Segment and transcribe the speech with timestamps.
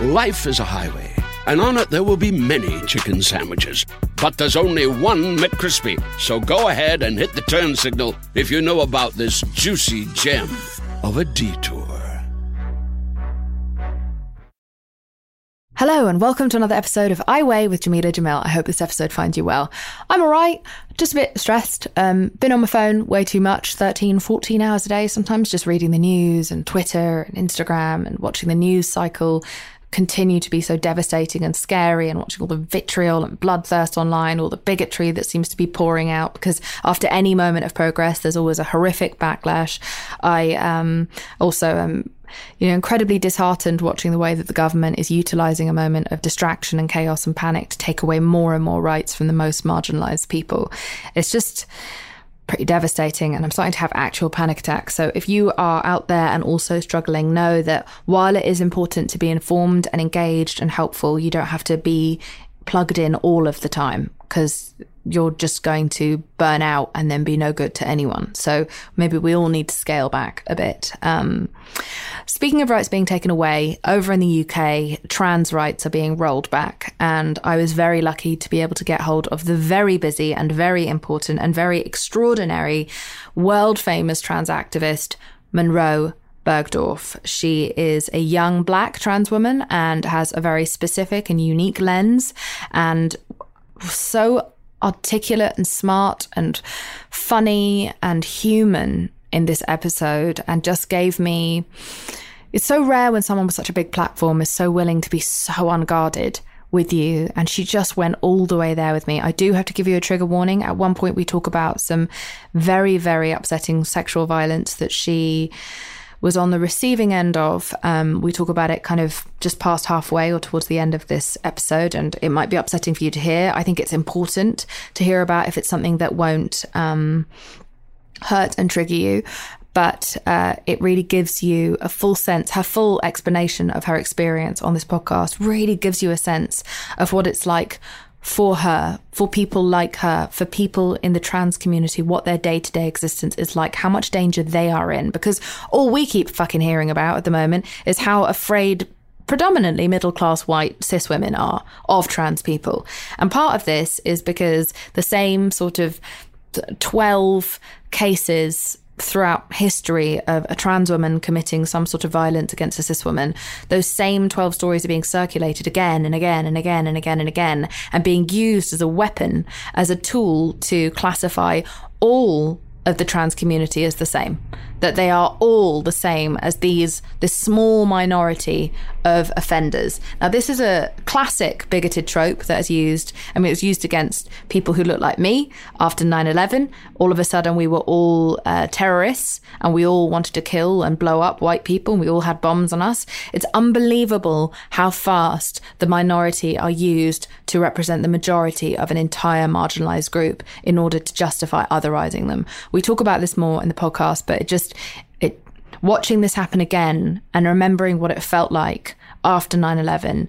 [0.00, 1.12] Life is a highway,
[1.48, 3.84] and on it there will be many chicken sandwiches.
[4.22, 6.00] But there's only one McCrispy.
[6.20, 10.48] So go ahead and hit the turn signal if you know about this juicy gem
[11.02, 11.84] of a detour.
[15.74, 18.44] Hello, and welcome to another episode of I Weigh with Jameela Jamil.
[18.44, 19.72] I hope this episode finds you well.
[20.10, 20.60] I'm all right,
[20.96, 21.88] just a bit stressed.
[21.96, 25.66] Um, been on my phone way too much 13, 14 hours a day, sometimes just
[25.66, 29.44] reading the news and Twitter and Instagram and watching the news cycle
[29.90, 34.38] continue to be so devastating and scary and watching all the vitriol and bloodthirst online,
[34.38, 38.20] all the bigotry that seems to be pouring out because after any moment of progress,
[38.20, 39.78] there's always a horrific backlash.
[40.20, 41.08] I um,
[41.40, 42.10] also am
[42.58, 46.22] you know, incredibly disheartened watching the way that the government is utilizing a moment of
[46.22, 49.64] distraction and chaos and panic to take away more and more rights from the most
[49.64, 50.70] marginalized people.
[51.14, 51.66] It's just
[52.48, 54.96] pretty devastating and I'm starting to have actual panic attacks.
[54.96, 59.10] So if you are out there and also struggling, know that while it is important
[59.10, 62.18] to be informed and engaged and helpful, you don't have to be
[62.66, 64.74] plugged in all of the time because
[65.10, 68.34] you're just going to burn out and then be no good to anyone.
[68.34, 70.92] So maybe we all need to scale back a bit.
[71.02, 71.48] Um,
[72.26, 76.50] speaking of rights being taken away, over in the UK, trans rights are being rolled
[76.50, 76.94] back.
[77.00, 80.34] And I was very lucky to be able to get hold of the very busy
[80.34, 82.88] and very important and very extraordinary
[83.34, 85.16] world famous trans activist,
[85.52, 86.12] Monroe
[86.44, 87.18] Bergdorf.
[87.24, 92.32] She is a young black trans woman and has a very specific and unique lens
[92.70, 93.16] and
[93.82, 96.60] so articulate and smart and
[97.10, 101.64] funny and human in this episode and just gave me
[102.52, 105.20] it's so rare when someone with such a big platform is so willing to be
[105.20, 109.20] so unguarded with you and she just went all the way there with me.
[109.20, 110.62] I do have to give you a trigger warning.
[110.62, 112.08] At one point we talk about some
[112.54, 115.50] very very upsetting sexual violence that she
[116.20, 117.74] was on the receiving end of.
[117.82, 121.06] Um, we talk about it kind of just past halfway or towards the end of
[121.06, 123.52] this episode, and it might be upsetting for you to hear.
[123.54, 127.26] I think it's important to hear about if it's something that won't um,
[128.22, 129.22] hurt and trigger you.
[129.74, 134.60] But uh, it really gives you a full sense, her full explanation of her experience
[134.60, 136.64] on this podcast really gives you a sense
[136.96, 137.78] of what it's like
[138.20, 142.60] for her, for people like her, for people in the trans community, what their day
[142.60, 145.10] to day existence is like, how much danger they are in.
[145.10, 145.40] Because
[145.70, 148.86] all we keep fucking hearing about at the moment is how afraid
[149.26, 152.86] predominantly middle class white cis women are of trans people.
[153.18, 156.00] And part of this is because the same sort of
[156.80, 162.82] 12 cases throughout history of a trans woman committing some sort of violence against a
[162.82, 163.34] cis woman,
[163.68, 167.28] those same 12 stories are being circulated again and again and again and again and
[167.28, 169.44] again and being used as a weapon,
[169.74, 171.62] as a tool to classify
[172.00, 174.38] all of the trans community as the same
[174.80, 178.72] that they are all the same as these this small minority
[179.04, 180.00] of offenders.
[180.20, 183.12] Now, this is a classic bigoted trope that is used.
[183.34, 185.50] I mean, it was used against people who look like me
[185.80, 186.70] after 9/11.
[186.98, 190.82] All of a sudden, we were all uh, terrorists, and we all wanted to kill
[190.82, 191.94] and blow up white people.
[191.94, 193.06] And we all had bombs on us.
[193.32, 199.46] It's unbelievable how fast the minority are used to represent the majority of an entire
[199.46, 202.44] marginalized group in order to justify otherizing them.
[202.72, 204.80] We talk about this more in the podcast, but it just just
[205.20, 205.42] it
[205.82, 210.28] watching this happen again and remembering what it felt like after 9/11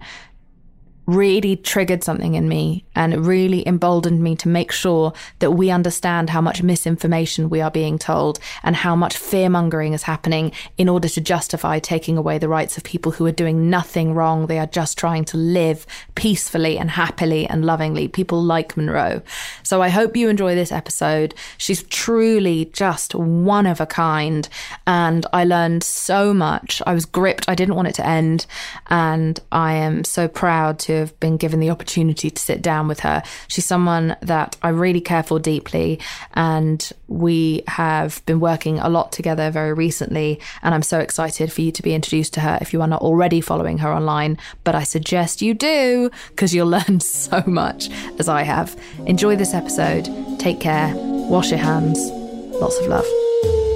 [1.10, 6.30] really triggered something in me and really emboldened me to make sure that we understand
[6.30, 10.88] how much misinformation we are being told and how much fear mongering is happening in
[10.88, 14.48] order to justify taking away the rights of people who are doing nothing wrong.
[14.48, 18.08] They are just trying to live peacefully and happily and lovingly.
[18.08, 19.22] People like Monroe.
[19.64, 21.34] So I hope you enjoy this episode.
[21.58, 24.48] She's truly just one of a kind.
[24.86, 26.82] And I learned so much.
[26.86, 27.50] I was gripped.
[27.50, 28.46] I didn't want it to end.
[28.88, 33.02] And I am so proud to have been given the opportunity to sit down with
[33.02, 33.24] her.
[33.48, 36.00] She's someone that I really care for deeply,
[36.34, 40.40] and we have been working a lot together very recently.
[40.62, 43.02] And I'm so excited for you to be introduced to her if you are not
[43.02, 44.38] already following her online.
[44.64, 48.80] But I suggest you do because you'll learn so much as I have.
[49.06, 50.08] Enjoy this episode.
[50.40, 50.94] Take care.
[50.96, 52.00] Wash your hands.
[52.60, 53.69] Lots of love.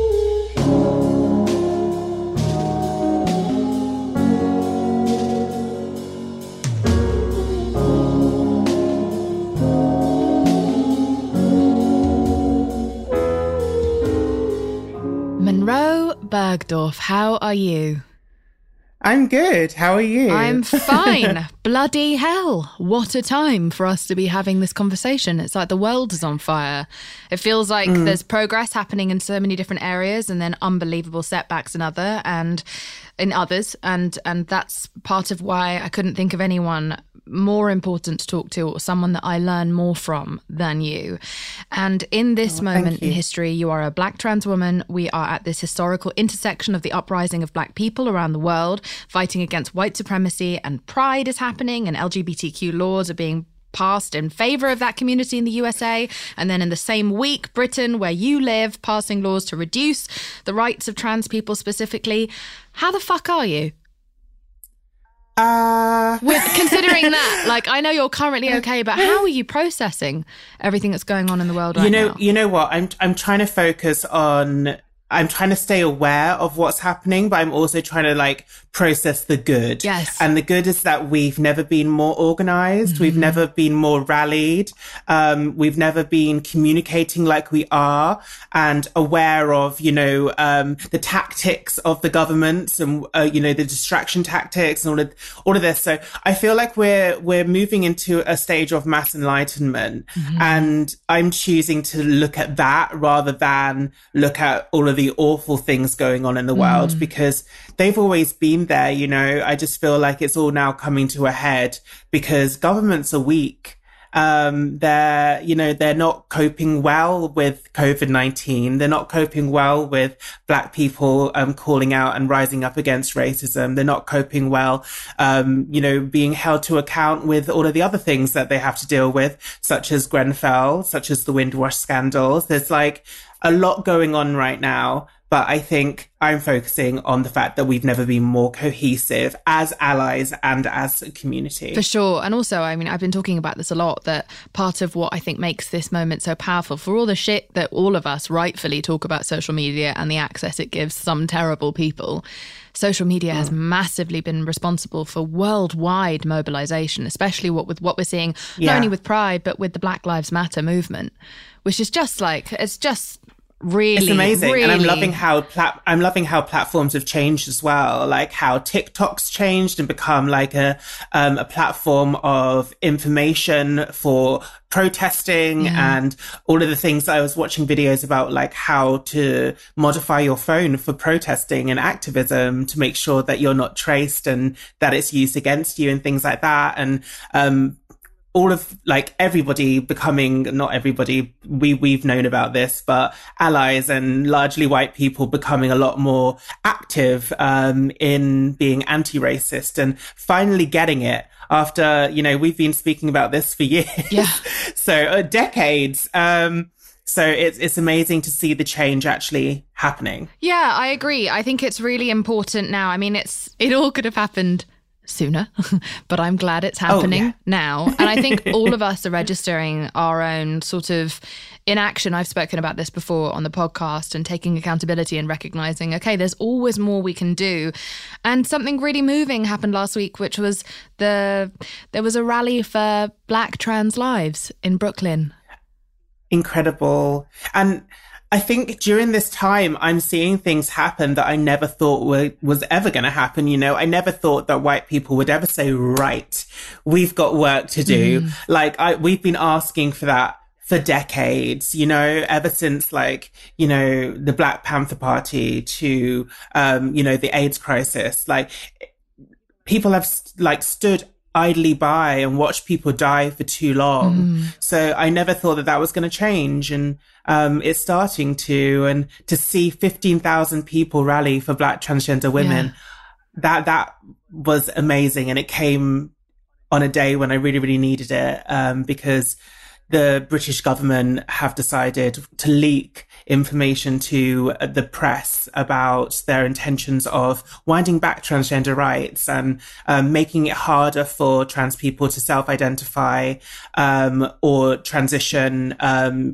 [16.58, 17.00] Bergdorf.
[17.00, 18.02] How are you?
[19.02, 19.74] I'm good.
[19.74, 20.30] How are you?
[20.30, 21.48] I'm fine.
[21.64, 22.72] Bloody hell.
[22.78, 25.40] What a time for us to be having this conversation.
[25.40, 26.86] It's like the world is on fire.
[27.32, 28.06] It feels like mm.
[28.06, 32.64] there's progress happening in so many different areas and then unbelievable setbacks in other and
[33.18, 38.20] in others and and that's part of why I couldn't think of anyone more important
[38.20, 41.20] to talk to or someone that I learn more from than you.
[41.72, 44.84] And in this oh, moment in history, you are a black trans woman.
[44.88, 48.82] We are at this historical intersection of the uprising of black people around the world,
[49.08, 54.30] fighting against white supremacy, and pride is happening, and LGBTQ laws are being passed in
[54.30, 56.08] favor of that community in the USA.
[56.38, 60.08] And then in the same week, Britain, where you live, passing laws to reduce
[60.46, 62.30] the rights of trans people specifically.
[62.74, 63.72] How the fuck are you?
[65.36, 66.20] Uh...
[66.22, 70.26] With considering that, like, I know you're currently okay, but how are you processing
[70.60, 72.16] everything that's going on in the world right you know, now?
[72.18, 72.70] You know what?
[72.72, 74.78] I'm I'm trying to focus on
[75.14, 79.26] I'm trying to stay aware of what's happening, but I'm also trying to like process
[79.26, 79.84] the good.
[79.84, 80.20] Yes.
[80.20, 82.96] And the good is that we've never been more organized.
[82.96, 83.04] Mm-hmm.
[83.04, 84.72] We've never been more rallied.
[85.08, 88.20] Um, we've never been communicating like we are
[88.52, 93.54] and aware of, you know, um, the tactics of the governments and, uh, you know,
[93.54, 95.14] the distraction tactics and all of,
[95.46, 95.80] all of this.
[95.80, 100.42] So I feel like we're, we're moving into a stage of mass enlightenment mm-hmm.
[100.42, 105.58] and I'm choosing to look at that rather than look at all of the awful
[105.58, 107.00] things going on in the world mm.
[107.00, 107.44] because
[107.78, 108.92] they've always been there.
[108.92, 111.80] You know, I just feel like it's all now coming to a head
[112.12, 113.78] because governments are weak.
[114.14, 118.78] Um, they're, you know, they're not coping well with COVID-19.
[118.78, 120.18] They're not coping well with
[120.48, 123.76] black people, um, calling out and rising up against racism.
[123.76, 124.86] They're not coping well,
[125.18, 128.60] um, you know, being held to account with all of the other things that they
[128.60, 132.46] have to deal with, such as Grenfell, such as the Windrush scandals.
[132.48, 133.04] There's like
[133.44, 137.66] a lot going on right now but I think I'm focusing on the fact that
[137.66, 141.74] we've never been more cohesive as allies and as a community.
[141.74, 142.24] For sure.
[142.24, 145.12] And also, I mean, I've been talking about this a lot that part of what
[145.12, 148.30] I think makes this moment so powerful for all the shit that all of us
[148.30, 152.24] rightfully talk about social media and the access it gives some terrible people.
[152.76, 153.54] Social media has mm.
[153.54, 158.68] massively been responsible for worldwide mobilization, especially what with what we're seeing yeah.
[158.68, 161.12] not only with Pride but with the Black Lives Matter movement,
[161.64, 163.20] which is just like it's just
[163.64, 164.52] really it's amazing.
[164.52, 164.64] Really...
[164.64, 168.60] and i'm loving how plat- i'm loving how platforms have changed as well like how
[168.60, 170.80] tiktok's changed and become like a
[171.14, 175.98] um, a platform of information for protesting yeah.
[175.98, 176.16] and
[176.46, 180.78] all of the things i was watching videos about like how to modify your phone
[180.78, 185.38] for protesting and activism to make sure that you're not traced and that it's used
[185.38, 186.76] against you and things like that.
[186.78, 187.78] And um
[188.34, 194.28] all of like everybody becoming not everybody we we've known about this but allies and
[194.28, 201.02] largely white people becoming a lot more active um, in being anti-racist and finally getting
[201.02, 204.32] it after you know we've been speaking about this for years yeah
[204.76, 206.72] so uh, decades um,
[207.06, 210.30] so it's it's amazing to see the change actually happening.
[210.40, 211.30] Yeah, I agree.
[211.30, 212.90] I think it's really important now.
[212.90, 214.64] I mean, it's it all could have happened
[215.06, 215.50] sooner,
[216.08, 217.34] but I'm glad it's happening oh, yeah.
[217.46, 217.86] now.
[218.00, 221.20] And I think all of us are registering our own sort of
[221.66, 222.14] inaction.
[222.14, 226.34] I've spoken about this before on the podcast and taking accountability and recognizing, okay, there's
[226.36, 227.72] always more we can do.
[228.24, 230.64] And something really moving happened last week, which was
[230.98, 231.52] the
[231.92, 235.34] there was a rally for Black trans lives in Brooklyn.
[236.30, 237.28] Incredible.
[237.54, 237.84] And
[238.34, 242.64] I think during this time, I'm seeing things happen that I never thought were, was
[242.72, 243.48] ever going to happen.
[243.48, 246.44] You know, I never thought that white people would ever say, right,
[246.84, 248.22] we've got work to do.
[248.22, 248.32] Mm.
[248.48, 253.68] Like I, we've been asking for that for decades, you know, ever since like, you
[253.68, 258.50] know, the Black Panther Party to, um, you know, the AIDS crisis, like
[259.66, 260.10] people have
[260.40, 261.04] like stood
[261.36, 264.16] idly by and watch people die for too long.
[264.16, 264.56] Mm.
[264.60, 266.72] So I never thought that that was going to change.
[266.72, 272.68] And, um, it's starting to, and to see 15,000 people rally for black transgender women,
[272.68, 272.72] yeah.
[273.36, 273.96] that, that
[274.32, 275.30] was amazing.
[275.30, 276.12] And it came
[276.72, 279.36] on a day when I really, really needed it, um, because
[279.90, 287.44] the British government have decided to leak information to the press about their intentions of
[287.66, 293.36] winding back transgender rights and um, making it harder for trans people to self-identify
[293.76, 296.34] um, or transition um,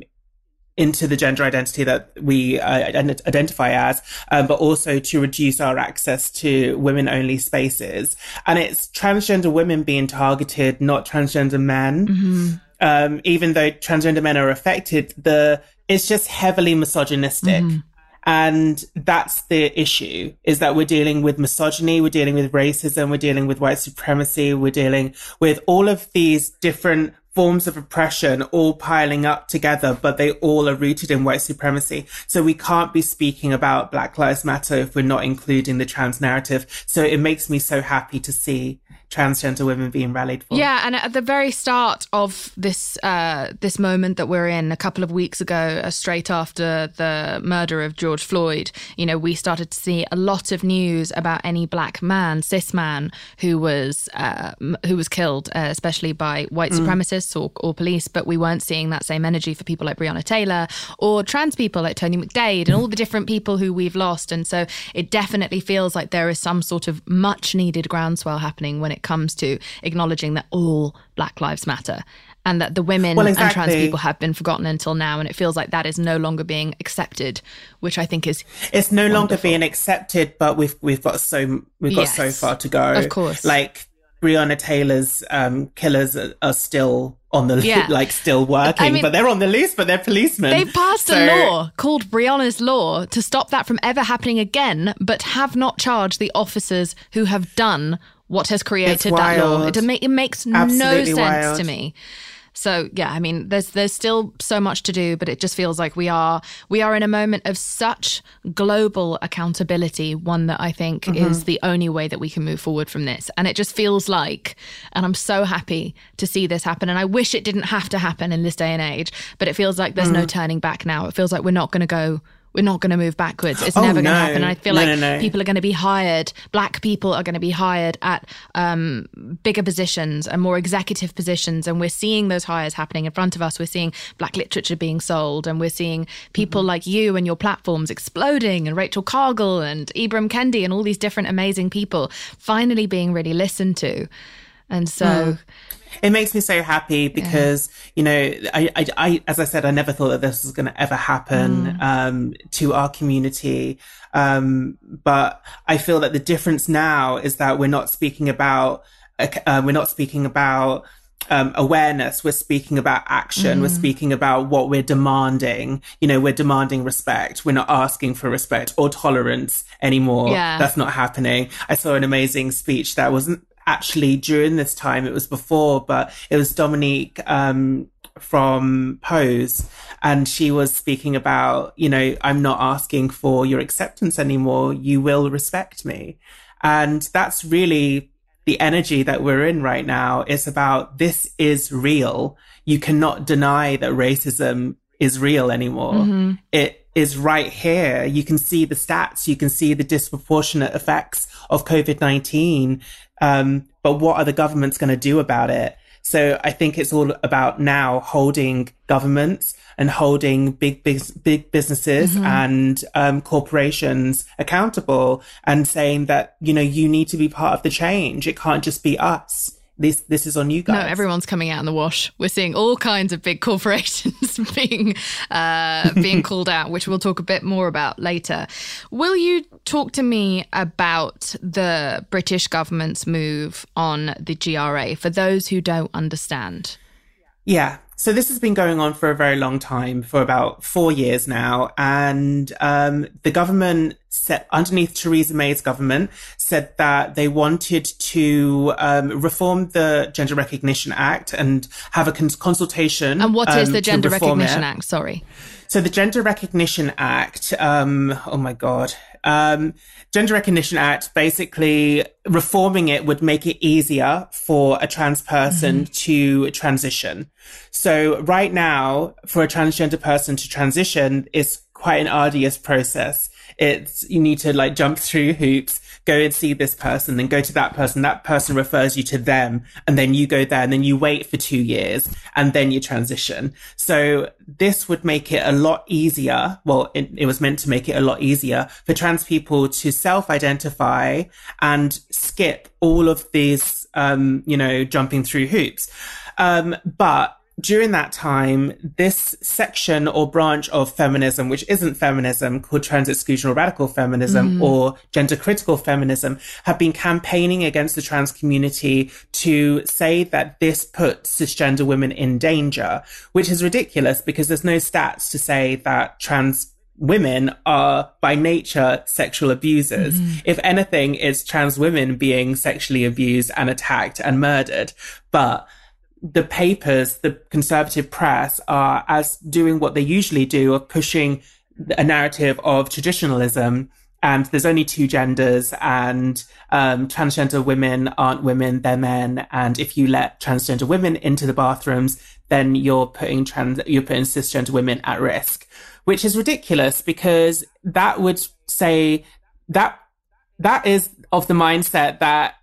[0.76, 2.86] into the gender identity that we uh,
[3.26, 8.16] identify as, um, but also to reduce our access to women only spaces.
[8.46, 12.06] And it's transgender women being targeted, not transgender men.
[12.06, 12.54] Mm-hmm.
[12.80, 17.62] Um, even though transgender men are affected, the it's just heavily misogynistic.
[17.64, 17.78] Mm-hmm.
[18.24, 23.16] And that's the issue is that we're dealing with misogyny, we're dealing with racism, we're
[23.16, 28.74] dealing with white supremacy, we're dealing with all of these different forms of oppression all
[28.74, 32.06] piling up together, but they all are rooted in white supremacy.
[32.26, 36.20] So we can't be speaking about Black Lives Matter if we're not including the trans
[36.20, 36.66] narrative.
[36.86, 40.56] So it makes me so happy to see transgender women being rallied for.
[40.56, 44.76] Yeah, and at the very start of this uh, this moment that we're in, a
[44.76, 49.34] couple of weeks ago, uh, straight after the murder of George Floyd, you know, we
[49.34, 54.08] started to see a lot of news about any black man, cis man, who was
[54.14, 54.52] uh,
[54.86, 56.78] who was killed, uh, especially by white mm.
[56.78, 58.06] supremacists or, or police.
[58.06, 61.82] But we weren't seeing that same energy for people like Breonna Taylor or trans people
[61.82, 64.30] like Tony McDade and all the different people who we've lost.
[64.30, 68.80] And so it definitely feels like there is some sort of much needed groundswell happening
[68.80, 72.04] when it it comes to acknowledging that all Black Lives Matter
[72.46, 73.44] and that the women well, exactly.
[73.44, 75.20] and trans people have been forgotten until now.
[75.20, 77.40] And it feels like that is no longer being accepted,
[77.80, 79.20] which I think is it's no wonderful.
[79.20, 80.34] longer being accepted.
[80.38, 82.92] But we've we've got so we've got yes, so far to go.
[82.94, 83.86] Of course, like
[84.22, 87.86] Breonna Taylor's um, killers are, are, still on the yeah.
[87.90, 90.50] like still working, I mean, but they're on the loose, but they're policemen.
[90.50, 91.14] They passed so...
[91.14, 95.78] a law called Breonna's Law to stop that from ever happening again, but have not
[95.78, 97.98] charged the officers who have done
[98.30, 99.66] what has created that law.
[99.66, 101.58] It, it makes Absolutely no sense wild.
[101.58, 101.94] to me.
[102.52, 105.78] So yeah, I mean, there's there's still so much to do, but it just feels
[105.80, 108.22] like we are we are in a moment of such
[108.54, 110.14] global accountability.
[110.14, 111.26] One that I think mm-hmm.
[111.26, 113.30] is the only way that we can move forward from this.
[113.36, 114.54] And it just feels like,
[114.92, 116.88] and I'm so happy to see this happen.
[116.88, 119.54] And I wish it didn't have to happen in this day and age, but it
[119.54, 120.20] feels like there's mm.
[120.20, 121.06] no turning back now.
[121.06, 122.20] It feels like we're not going to go
[122.52, 123.62] we're not going to move backwards.
[123.62, 124.36] It's oh, never going to happen.
[124.36, 125.20] And I feel no, like no, no.
[125.20, 126.32] people are going to be hired.
[126.50, 129.08] Black people are going to be hired at um,
[129.42, 131.68] bigger positions and more executive positions.
[131.68, 133.58] And we're seeing those hires happening in front of us.
[133.58, 136.68] We're seeing black literature being sold, and we're seeing people mm-hmm.
[136.68, 140.98] like you and your platforms exploding, and Rachel Cargle and Ibram Kendi and all these
[140.98, 144.08] different amazing people finally being really listened to.
[144.68, 145.06] And so.
[145.06, 145.38] Mm
[146.02, 147.90] it makes me so happy because yeah.
[147.96, 150.66] you know I, I, I, as I said I never thought that this was going
[150.66, 151.82] to ever happen mm.
[151.82, 153.78] um, to our community
[154.12, 158.84] um, but I feel that the difference now is that we're not speaking about
[159.18, 160.86] uh, we're not speaking about
[161.28, 162.24] um, awareness.
[162.24, 163.58] We're speaking about action.
[163.58, 163.62] Mm.
[163.62, 165.82] We're speaking about what we're demanding.
[166.00, 167.44] You know, we're demanding respect.
[167.44, 170.30] We're not asking for respect or tolerance anymore.
[170.30, 170.58] Yeah.
[170.58, 171.50] That's not happening.
[171.68, 175.06] I saw an amazing speech that wasn't actually during this time.
[175.06, 179.68] It was before, but it was Dominique um, from Pose,
[180.02, 184.74] and she was speaking about, you know, I'm not asking for your acceptance anymore.
[184.74, 186.18] You will respect me,
[186.62, 188.10] and that's really
[188.44, 190.24] the energy that we're in right now.
[190.26, 192.36] It's about this is real.
[192.64, 195.94] You cannot deny that racism is real anymore.
[195.94, 196.32] Mm-hmm.
[196.52, 198.04] It is right here.
[198.04, 199.28] You can see the stats.
[199.28, 202.82] You can see the disproportionate effects of COVID-19.
[203.20, 205.76] Um, but what are the governments going to do about it?
[206.02, 212.14] So I think it's all about now holding governments and holding big, big, big businesses
[212.14, 212.24] mm-hmm.
[212.24, 217.62] and um, corporations accountable and saying that, you know, you need to be part of
[217.62, 218.26] the change.
[218.26, 220.84] It can't just be us this this is on you guys.
[220.84, 222.12] No, everyone's coming out in the wash.
[222.18, 224.94] We're seeing all kinds of big corporations being
[225.30, 228.46] uh, being called out, which we'll talk a bit more about later.
[228.90, 235.48] Will you talk to me about the British government's move on the GRA for those
[235.48, 236.76] who don't understand?
[237.46, 237.78] Yeah.
[238.00, 241.28] So this has been going on for a very long time, for about four years
[241.28, 248.72] now, and um, the government set underneath Theresa May's government said that they wanted to
[248.78, 253.20] um, reform the Gender Recognition Act and have a cons- consultation.
[253.20, 254.66] And what um, is the Gender Recognition it.
[254.66, 254.84] Act?
[254.84, 255.22] Sorry.
[255.68, 257.52] So the Gender Recognition Act.
[257.58, 258.94] Um, oh my god.
[259.24, 259.74] Um,
[260.12, 265.92] Gender Recognition Act, basically reforming it would make it easier for a trans person mm-hmm.
[265.92, 267.30] to transition.
[267.70, 273.30] So right now, for a transgender person to transition is quite an arduous process.
[273.58, 277.40] It's, you need to like jump through hoops, go and see this person, then go
[277.40, 278.02] to that person.
[278.02, 279.62] That person refers you to them.
[279.86, 282.80] And then you go there and then you wait for two years and then you
[282.80, 283.54] transition.
[283.76, 286.58] So this would make it a lot easier.
[286.64, 289.92] Well, it, it was meant to make it a lot easier for trans people to
[289.92, 291.22] self identify
[291.60, 295.90] and skip all of these, um, you know, jumping through hoops.
[296.38, 302.82] Um, but during that time, this section or branch of feminism, which isn't feminism, called
[302.82, 304.62] trans exclusion or radical feminism mm.
[304.62, 310.84] or gender critical feminism, have been campaigning against the trans community to say that this
[310.84, 313.02] puts cisgender women in danger,
[313.32, 319.02] which is ridiculous because there's no stats to say that trans women are by nature
[319.06, 320.20] sexual abusers.
[320.20, 320.38] Mm-hmm.
[320.44, 324.92] If anything, it's trans women being sexually abused and attacked and murdered.
[325.30, 325.66] But
[326.22, 331.42] the papers, the conservative press are as doing what they usually do of pushing
[331.96, 333.90] a narrative of traditionalism.
[334.22, 339.46] And there's only two genders and um, transgender women aren't women they're men.
[339.50, 344.24] And if you let transgender women into the bathrooms then you're putting trans you're putting
[344.24, 345.66] cisgender women at risk
[346.04, 349.24] which is ridiculous because that would say
[349.68, 349.98] that
[350.58, 352.56] that is of the mindset that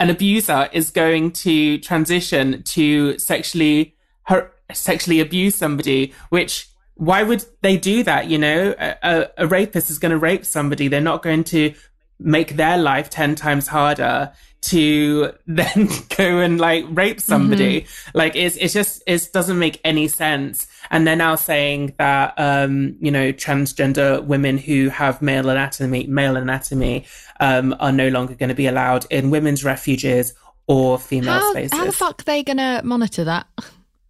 [0.00, 7.44] an abuser is going to transition to sexually her, sexually abuse somebody, which why would
[7.60, 8.28] they do that?
[8.28, 10.88] You know, a, a rapist is going to rape somebody.
[10.88, 11.74] They're not going to
[12.18, 17.82] make their life 10 times harder to then go and like rape somebody.
[17.82, 18.18] Mm-hmm.
[18.18, 20.66] Like it's, it's just, it doesn't make any sense.
[20.90, 26.36] And they're now saying that, um, you know, transgender women who have male anatomy, male
[26.36, 27.06] anatomy,
[27.38, 30.34] um, are no longer going to be allowed in women's refuges
[30.66, 31.78] or female how, spaces.
[31.78, 33.46] How the fuck are they going to monitor that?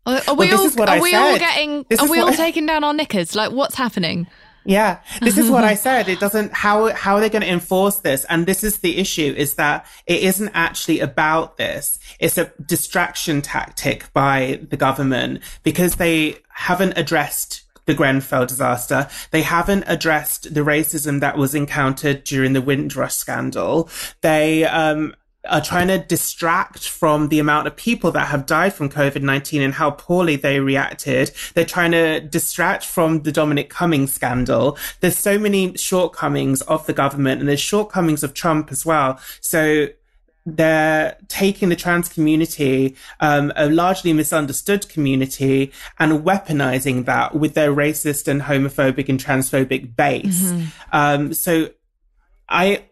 [0.07, 2.95] Are, are we all, are we all getting, this are we all taking down our
[2.95, 3.35] knickers?
[3.35, 4.27] Like what's happening?
[4.65, 6.09] Yeah, this is what I said.
[6.09, 8.25] It doesn't, how, how are they going to enforce this?
[8.29, 11.99] And this is the issue is that it isn't actually about this.
[12.19, 19.09] It's a distraction tactic by the government because they haven't addressed the Grenfell disaster.
[19.31, 23.89] They haven't addressed the racism that was encountered during the Windrush scandal.
[24.21, 25.15] They, um,
[25.49, 29.75] are trying to distract from the amount of people that have died from COVID-19 and
[29.75, 31.33] how poorly they reacted.
[31.55, 34.77] They're trying to distract from the Dominic Cummings scandal.
[35.01, 39.19] There's so many shortcomings of the government and there's shortcomings of Trump as well.
[39.41, 39.89] So
[40.45, 47.73] they're taking the trans community, um, a largely misunderstood community, and weaponizing that with their
[47.73, 50.53] racist and homophobic and transphobic base.
[50.53, 50.65] Mm-hmm.
[50.93, 51.71] Um, so
[52.49, 52.85] I,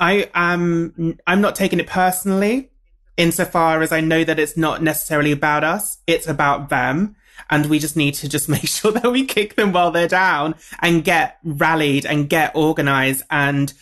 [0.00, 2.70] I am, I'm not taking it personally
[3.16, 5.98] insofar as I know that it's not necessarily about us.
[6.06, 7.16] It's about them.
[7.50, 10.54] And we just need to just make sure that we kick them while they're down
[10.80, 13.72] and get rallied and get organized and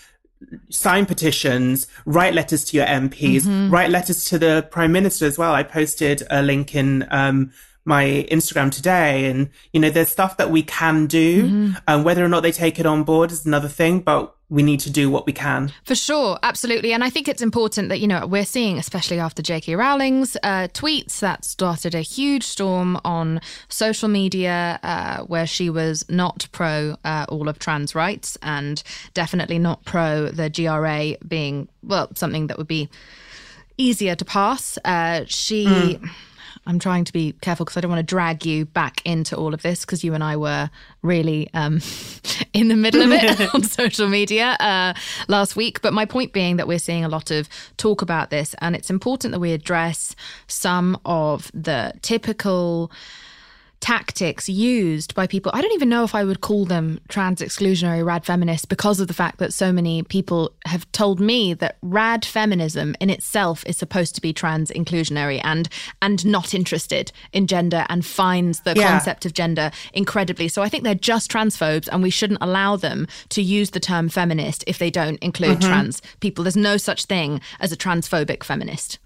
[0.71, 3.71] sign petitions, write letters to your MPs, mm-hmm.
[3.71, 5.55] write letters to the prime minister as well.
[5.55, 7.53] I posted a link in, um,
[7.85, 9.27] my Instagram today.
[9.31, 11.45] And, you know, there's stuff that we can do.
[11.45, 11.73] Mm-hmm.
[11.87, 14.81] Um, whether or not they take it on board is another thing, but we need
[14.81, 15.73] to do what we can.
[15.85, 16.93] For sure, absolutely.
[16.93, 19.77] And I think it's important that, you know, we're seeing, especially after J.K.
[19.77, 26.05] Rowling's uh, tweets, that started a huge storm on social media uh, where she was
[26.11, 28.83] not pro uh, all of trans rights and
[29.15, 32.91] definitely not pro the GRA being, well, something that would be
[33.79, 34.79] easier to pass.
[34.85, 35.67] Uh, she.
[35.67, 36.11] Mm
[36.67, 39.53] I'm trying to be careful because I don't want to drag you back into all
[39.53, 40.71] of this because you and I were
[41.03, 41.81] really um,
[42.53, 44.95] in the middle of it on social media uh,
[45.27, 45.83] last week.
[45.83, 48.91] But my point being that we're seeing a lot of talk about this, and it's
[48.91, 50.15] important that we address
[50.47, 52.93] some of the typical
[53.83, 55.51] tactics used by people.
[55.53, 59.09] I don't even know if I would call them trans exclusionary rad feminists because of
[59.09, 63.77] the fact that so many people have told me that rad feminism in itself is
[63.77, 65.69] supposed to be trans inclusionary and
[66.01, 68.89] and not interested in gender and finds the yeah.
[68.89, 70.47] concept of gender incredibly.
[70.47, 74.09] So I think they're just transphobes and we shouldn't allow them to use the term
[74.09, 75.69] feminist if they don't include mm-hmm.
[75.69, 76.45] trans people.
[76.45, 79.01] There's no such thing as a transphobic feminist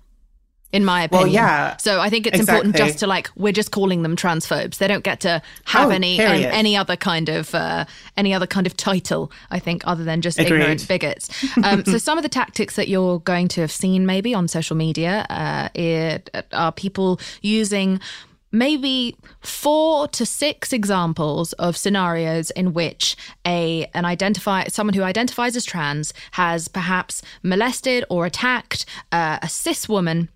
[0.72, 1.28] in my opinion.
[1.28, 1.76] Well, yeah.
[1.76, 2.68] So I think it's exactly.
[2.68, 4.78] important just to like we're just calling them transphobes.
[4.78, 7.84] They don't get to have oh, any any other kind of uh,
[8.16, 9.30] any other kind of title.
[9.50, 10.60] I think other than just Agreed.
[10.60, 11.30] ignorant bigots.
[11.62, 14.76] Um, so some of the tactics that you're going to have seen maybe on social
[14.76, 18.00] media uh, it, are people using
[18.52, 25.56] maybe four to six examples of scenarios in which a an identify someone who identifies
[25.56, 30.28] as trans has perhaps molested or attacked uh, a cis woman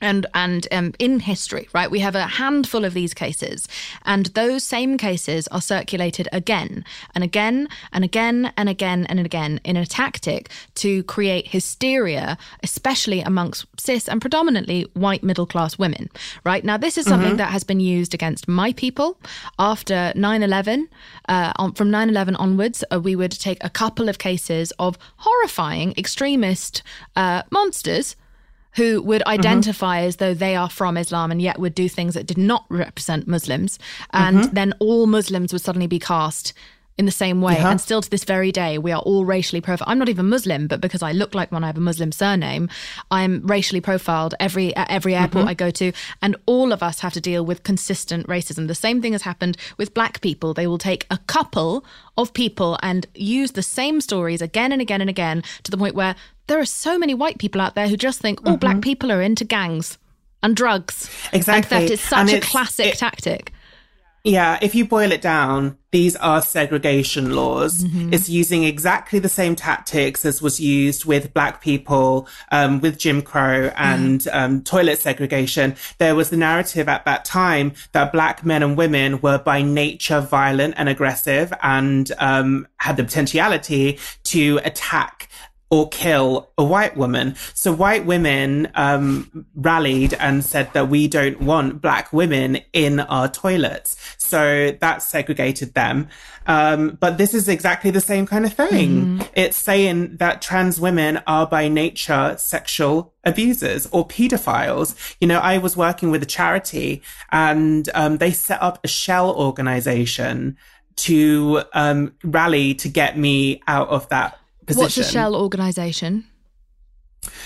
[0.00, 3.68] and and um, in history, right, we have a handful of these cases,
[4.04, 9.60] and those same cases are circulated again and again and again and again and again
[9.64, 16.10] in a tactic to create hysteria, especially amongst cis and predominantly white middle class women.
[16.44, 17.36] Right now, this is something mm-hmm.
[17.38, 19.18] that has been used against my people
[19.58, 20.88] after 9/11.
[21.28, 26.82] Uh, from 9/11 onwards, uh, we would take a couple of cases of horrifying extremist
[27.14, 28.16] uh, monsters
[28.76, 29.30] who would mm-hmm.
[29.30, 30.08] identify mm-hmm.
[30.08, 33.28] as though they are from Islam and yet would do things that did not represent
[33.28, 33.78] Muslims.
[34.12, 34.54] And mm-hmm.
[34.54, 36.52] then all Muslims would suddenly be cast
[36.96, 37.56] in the same way.
[37.56, 39.88] And still to this very day, we are all racially profiled.
[39.90, 42.68] I'm not even Muslim, but because I look like one, I have a Muslim surname.
[43.10, 45.48] I'm racially profiled every at every airport mm-hmm.
[45.48, 48.68] I go to, and all of us have to deal with consistent racism.
[48.68, 50.54] The same thing has happened with black people.
[50.54, 51.84] They will take a couple
[52.16, 55.96] of people and use the same stories again and again and again to the point
[55.96, 56.14] where
[56.46, 58.60] there are so many white people out there who just think all oh, mm-hmm.
[58.60, 59.98] black people are into gangs
[60.42, 61.10] and drugs.
[61.32, 61.54] Exactly.
[61.54, 63.52] And theft is such and a classic it, tactic.
[64.26, 67.84] Yeah, if you boil it down, these are segregation laws.
[67.84, 68.14] Mm-hmm.
[68.14, 73.20] It's using exactly the same tactics as was used with black people, um, with Jim
[73.20, 74.34] Crow and mm.
[74.34, 75.76] um, toilet segregation.
[75.98, 80.22] There was the narrative at that time that black men and women were by nature
[80.22, 85.28] violent and aggressive and um, had the potentiality to attack
[85.70, 87.34] or kill a white woman.
[87.54, 93.28] So white women um, rallied and said that we don't want black women in our
[93.28, 93.96] toilets.
[94.18, 96.08] So that segregated them.
[96.46, 99.18] Um, but this is exactly the same kind of thing.
[99.18, 99.28] Mm.
[99.34, 105.16] It's saying that trans women are by nature sexual abusers or pedophiles.
[105.20, 109.34] You know, I was working with a charity and um, they set up a shell
[109.34, 110.58] organization
[110.96, 114.82] to um, rally to get me out of that position.
[114.82, 116.24] What's a shell organization?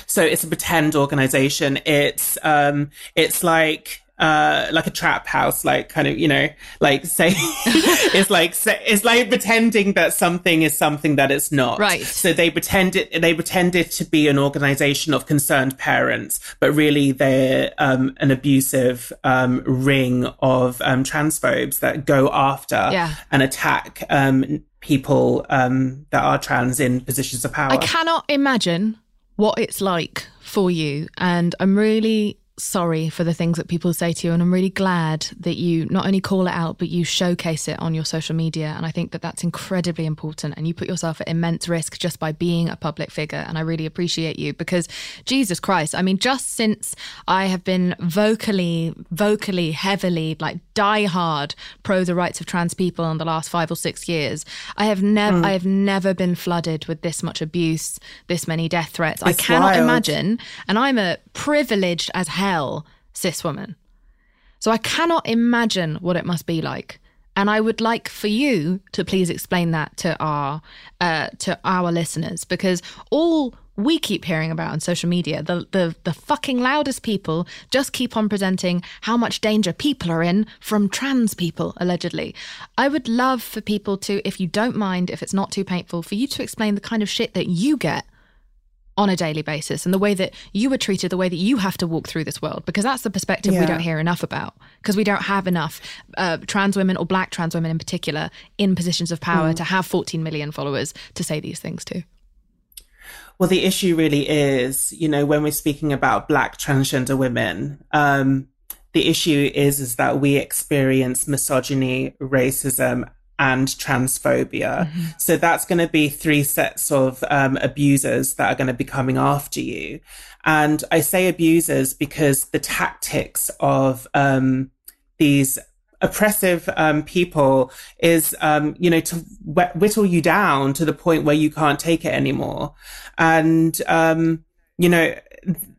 [0.06, 1.78] So it's a pretend organization.
[1.84, 6.48] It's um, it's like uh, like a trap house, like kind of, you know,
[6.80, 11.78] like say, it's like, it's like pretending that something is something that it's not.
[11.78, 12.02] Right.
[12.02, 16.72] So they pretend it, they pretend it to be an organization of concerned parents, but
[16.72, 23.14] really they're, um, an abusive, um, ring of, um, transphobes that go after yeah.
[23.30, 27.72] and attack, um, people, um, that are trans in positions of power.
[27.72, 28.96] I cannot imagine
[29.36, 31.08] what it's like for you.
[31.18, 34.32] And I'm really sorry for the things that people say to you.
[34.32, 37.78] And I'm really glad that you not only call it out, but you showcase it
[37.80, 38.74] on your social media.
[38.76, 40.54] And I think that that's incredibly important.
[40.56, 43.44] And you put yourself at immense risk just by being a public figure.
[43.46, 44.88] And I really appreciate you because
[45.24, 46.94] Jesus Christ, I mean, just since
[47.26, 53.10] I have been vocally, vocally, heavily, like die hard pro the rights of trans people
[53.10, 54.44] in the last five or six years,
[54.76, 55.44] I have never, mm.
[55.44, 59.22] I have never been flooded with this much abuse, this many death threats.
[59.22, 59.82] It's I cannot wild.
[59.84, 60.38] imagine.
[60.66, 63.76] And I'm a privileged as hell cis woman.
[64.58, 66.98] So I cannot imagine what it must be like.
[67.36, 70.60] And I would like for you to please explain that to our
[71.00, 75.94] uh, to our listeners because all we keep hearing about on social media, the, the
[76.02, 80.88] the fucking loudest people just keep on presenting how much danger people are in from
[80.88, 82.34] trans people, allegedly.
[82.76, 86.02] I would love for people to, if you don't mind, if it's not too painful,
[86.02, 88.04] for you to explain the kind of shit that you get
[88.98, 91.56] on a daily basis and the way that you were treated, the way that you
[91.56, 93.60] have to walk through this world, because that's the perspective yeah.
[93.60, 95.80] we don't hear enough about, because we don't have enough
[96.16, 99.56] uh, trans women or black trans women in particular in positions of power mm.
[99.56, 102.02] to have 14 million followers to say these things to.
[103.38, 108.48] Well, the issue really is, you know, when we're speaking about black transgender women, um,
[108.94, 113.08] the issue is is that we experience misogyny, racism,
[113.38, 114.86] and transphobia.
[114.86, 115.02] Mm-hmm.
[115.18, 118.84] So that's going to be three sets of um, abusers that are going to be
[118.84, 120.00] coming after you.
[120.44, 124.70] And I say abusers because the tactics of um,
[125.18, 125.58] these
[126.00, 131.34] oppressive um, people is, um, you know, to whittle you down to the point where
[131.34, 132.74] you can't take it anymore.
[133.18, 134.44] And, um,
[134.78, 135.14] you know,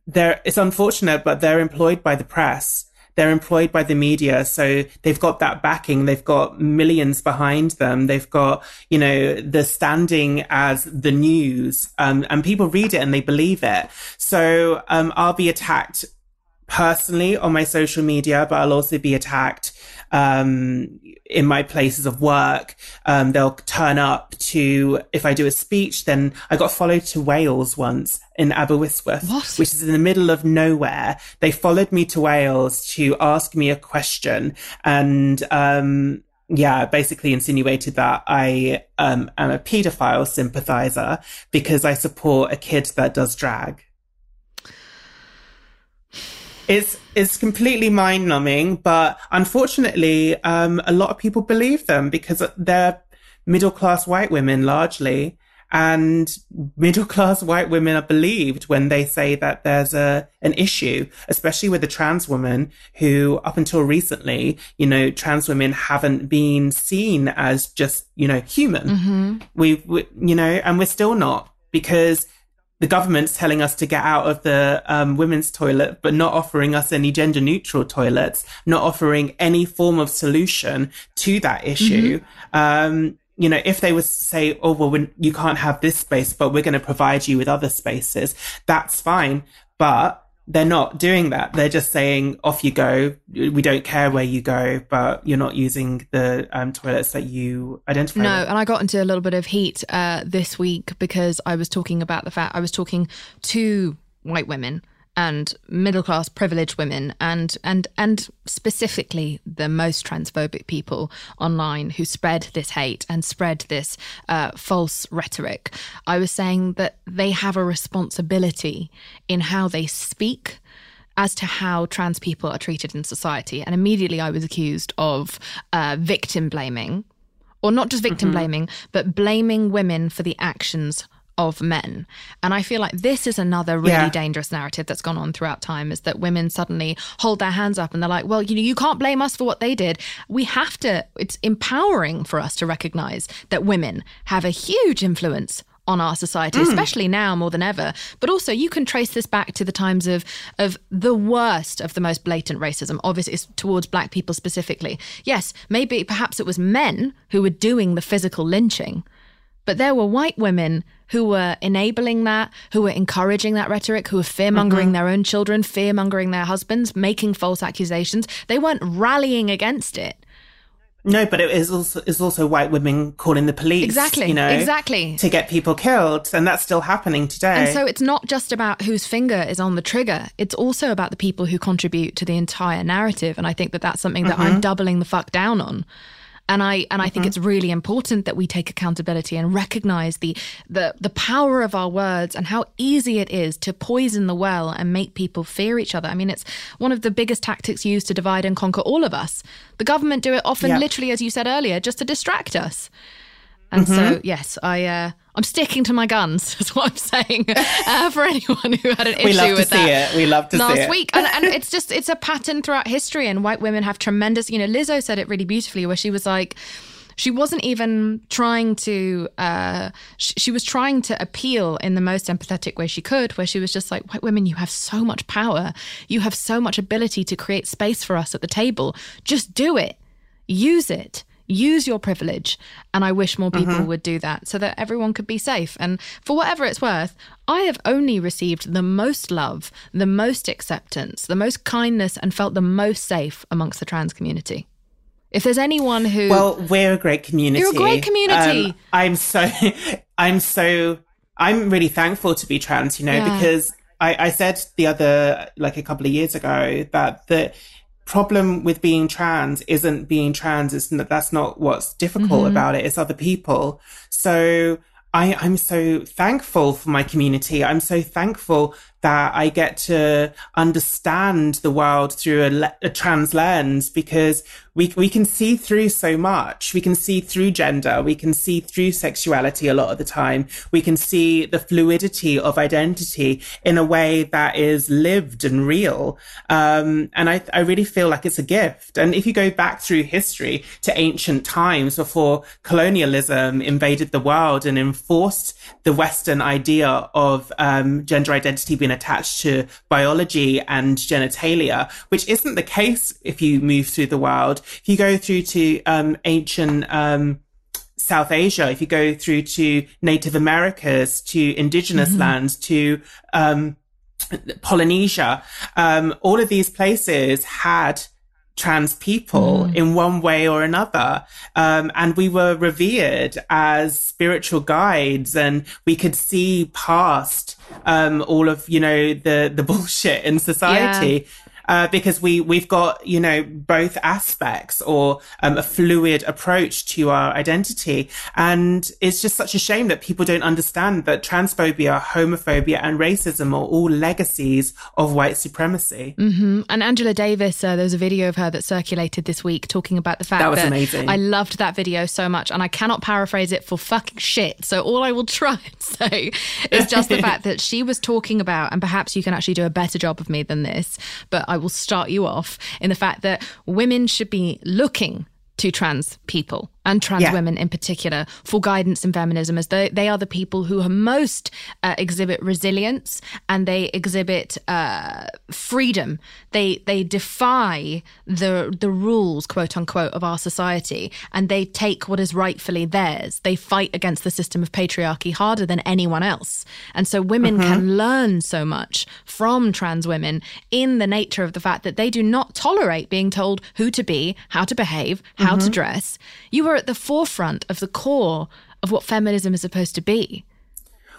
[0.07, 2.88] they're, it's unfortunate, but they're employed by the press
[3.19, 4.45] they're employed by the media.
[4.45, 6.05] So they've got that backing.
[6.05, 8.07] They've got millions behind them.
[8.07, 11.89] They've got, you know, the standing as the news.
[11.97, 13.89] Um, and people read it and they believe it.
[14.17, 16.05] So, um, I'll be attacked
[16.69, 19.73] personally on my social media, but I'll also be attacked
[20.11, 22.75] um, in my places of work.
[23.05, 27.21] Um, they'll turn up to, if I do a speech, then I got followed to
[27.21, 29.55] Wales once in Aberystwyth, what?
[29.57, 31.19] which is in the middle of nowhere.
[31.39, 37.95] They followed me to Wales to ask me a question and, um, yeah, basically insinuated
[37.95, 41.19] that I um, am a paedophile sympathizer
[41.51, 43.83] because I support a kid that does drag.
[46.69, 52.43] It's it's completely mind numbing, but unfortunately, um, a lot of people believe them because
[52.55, 53.01] they're
[53.45, 55.37] middle class white women largely.
[55.71, 56.35] And
[56.77, 61.69] middle class white women are believed when they say that there's a, an issue, especially
[61.69, 67.27] with a trans woman who up until recently, you know, trans women haven't been seen
[67.29, 68.87] as just, you know, human.
[68.89, 69.37] Mm-hmm.
[69.53, 72.25] We've, we, you know, and we're still not because
[72.79, 76.73] the government's telling us to get out of the um, women's toilet, but not offering
[76.73, 82.19] us any gender neutral toilets, not offering any form of solution to that issue.
[82.19, 82.57] Mm-hmm.
[82.57, 86.33] Um, you know, if they were to say, oh, well, you can't have this space,
[86.33, 89.43] but we're going to provide you with other spaces, that's fine.
[89.77, 91.53] But they're not doing that.
[91.53, 93.15] They're just saying, off you go.
[93.31, 97.83] We don't care where you go, but you're not using the um, toilets that you
[97.87, 98.21] identify.
[98.21, 98.49] No, with.
[98.49, 101.69] and I got into a little bit of heat uh, this week because I was
[101.69, 103.07] talking about the fact I was talking
[103.43, 104.81] to white women
[105.19, 112.05] and middle class privileged women and and and specifically the most transphobic people online who
[112.05, 113.97] spread this hate and spread this
[114.29, 115.71] uh, false rhetoric
[116.07, 118.89] i was saying that they have a responsibility
[119.27, 120.59] in how they speak
[121.17, 125.37] as to how trans people are treated in society and immediately i was accused of
[125.73, 127.03] uh, victim blaming
[127.61, 128.37] or not just victim mm-hmm.
[128.37, 132.05] blaming but blaming women for the actions of men.
[132.43, 134.09] And I feel like this is another really yeah.
[134.09, 137.93] dangerous narrative that's gone on throughout time is that women suddenly hold their hands up
[137.93, 139.99] and they're like, well, you know, you can't blame us for what they did.
[140.27, 145.63] We have to, it's empowering for us to recognize that women have a huge influence
[145.87, 146.67] on our society, mm.
[146.67, 147.93] especially now more than ever.
[148.19, 150.23] But also, you can trace this back to the times of
[150.59, 152.99] of the worst of the most blatant racism.
[153.03, 154.99] Obviously, it's towards black people specifically.
[155.23, 159.03] Yes, maybe perhaps it was men who were doing the physical lynching,
[159.69, 164.17] but there were white women who were enabling that, who were encouraging that rhetoric, who
[164.17, 164.93] were fear mongering mm-hmm.
[164.93, 168.27] their own children, fear mongering their husbands, making false accusations.
[168.47, 170.25] They weren't rallying against it.
[171.03, 173.83] No, but it is also is also white women calling the police.
[173.83, 174.25] Exactly.
[174.25, 175.17] You know, exactly.
[175.17, 177.65] To get people killed, and that's still happening today.
[177.65, 180.29] And so it's not just about whose finger is on the trigger.
[180.39, 183.37] It's also about the people who contribute to the entire narrative.
[183.37, 184.55] And I think that that's something that mm-hmm.
[184.55, 185.85] I'm doubling the fuck down on
[186.49, 187.13] and I and I mm-hmm.
[187.13, 190.35] think it's really important that we take accountability and recognize the
[190.69, 194.69] the the power of our words and how easy it is to poison the well
[194.71, 196.09] and make people fear each other.
[196.09, 196.43] I mean, it's
[196.79, 199.43] one of the biggest tactics used to divide and conquer all of us.
[199.77, 200.79] The government do it often, yep.
[200.79, 202.89] literally, as you said earlier, just to distract us.
[203.71, 204.13] And mm-hmm.
[204.15, 206.55] so, yes, I uh, I'm sticking to my guns.
[206.59, 207.45] Is what I'm saying
[207.87, 210.09] uh, for anyone who had an issue we love with to that.
[210.09, 210.17] See it.
[210.17, 210.89] We love to last see it.
[210.89, 213.27] week, and, and it's just it's a pattern throughout history.
[213.27, 214.49] And white women have tremendous.
[214.49, 216.55] You know, Lizzo said it really beautifully, where she was like
[217.19, 222.27] she wasn't even trying to uh, sh- she was trying to appeal in the most
[222.27, 225.27] empathetic way she could where she was just like white women you have so much
[225.27, 225.73] power
[226.07, 229.75] you have so much ability to create space for us at the table just do
[229.75, 229.97] it
[230.47, 232.57] use it use your privilege.
[232.93, 233.87] And I wish more people mm-hmm.
[233.87, 235.75] would do that so that everyone could be safe.
[235.79, 237.15] And for whatever it's worth,
[237.47, 242.53] I have only received the most love, the most acceptance, the most kindness, and felt
[242.53, 244.67] the most safe amongst the trans community.
[245.31, 246.29] If there's anyone who.
[246.29, 247.59] Well, we're a great community.
[247.59, 248.65] You're a great community.
[248.65, 249.49] Um, I'm so.
[250.17, 250.99] I'm so.
[251.37, 253.35] I'm really thankful to be trans, you know, yeah.
[253.35, 257.53] because I, I said the other, like a couple of years ago, that the
[258.09, 260.73] problem with being trans isn't being trans.
[260.73, 262.57] It's not, that's not what's difficult mm-hmm.
[262.57, 262.83] about it.
[262.83, 263.79] It's other people.
[264.09, 264.79] So
[265.13, 267.63] I, I'm so thankful for my community.
[267.63, 273.89] I'm so thankful that I get to understand the world through a, a, trans lens
[273.89, 274.43] because
[274.75, 276.73] we, we can see through so much.
[276.73, 278.01] We can see through gender.
[278.01, 280.47] We can see through sexuality a lot of the time.
[280.71, 286.17] We can see the fluidity of identity in a way that is lived and real.
[286.49, 288.97] Um, and I, I really feel like it's a gift.
[288.97, 294.65] And if you go back through history to ancient times before colonialism invaded the world
[294.65, 300.97] and enforced the Western idea of um, gender identity being been attached to biology and
[300.97, 304.61] genitalia, which isn't the case if you move through the world.
[304.65, 307.39] If you go through to um, ancient um,
[307.97, 312.19] South Asia, if you go through to Native Americas, to indigenous mm-hmm.
[312.19, 313.01] lands, to
[313.33, 313.77] um,
[314.61, 315.43] Polynesia,
[315.75, 318.01] um, all of these places had
[318.55, 319.75] trans people mm.
[319.75, 321.25] in one way or another.
[321.55, 328.49] Um, and we were revered as spiritual guides and we could see past, um, all
[328.49, 331.25] of, you know, the, the bullshit in society.
[331.25, 331.31] Yeah
[331.69, 337.11] uh, because we we've got you know both aspects or um, a fluid approach to
[337.11, 342.79] our identity, and it's just such a shame that people don't understand that transphobia, homophobia,
[342.81, 346.15] and racism are all legacies of white supremacy.
[346.17, 346.61] Mm-hmm.
[346.69, 349.99] And Angela Davis, uh, there was a video of her that circulated this week talking
[349.99, 351.07] about the fact that was that amazing.
[351.07, 354.65] I loved that video so much, and I cannot paraphrase it for fucking shit.
[354.65, 356.31] So all I will try and say
[356.71, 359.65] is just the fact that she was talking about, and perhaps you can actually do
[359.65, 360.97] a better job of me than this,
[361.29, 365.25] but I will start you off in the fact that women should be looking
[365.57, 367.33] to trans people and trans Yeah.
[367.33, 370.89] women in particular for guidance in feminism as though they are the people who are
[370.89, 371.51] most
[371.83, 376.19] uh, exhibit resilience and they exhibit uh, freedom.
[376.51, 382.19] They they defy the the rules quote unquote of our society and they take what
[382.19, 383.39] is rightfully theirs.
[383.43, 386.65] They fight against the system of patriarchy harder than anyone else.
[386.93, 391.59] And so women can learn so much from trans women in the nature of the
[391.59, 395.55] fact that they do not tolerate being told who to be how to behave how
[395.57, 396.17] to dress.
[396.51, 398.47] You are at the forefront of the core
[398.83, 400.45] of what feminism is supposed to be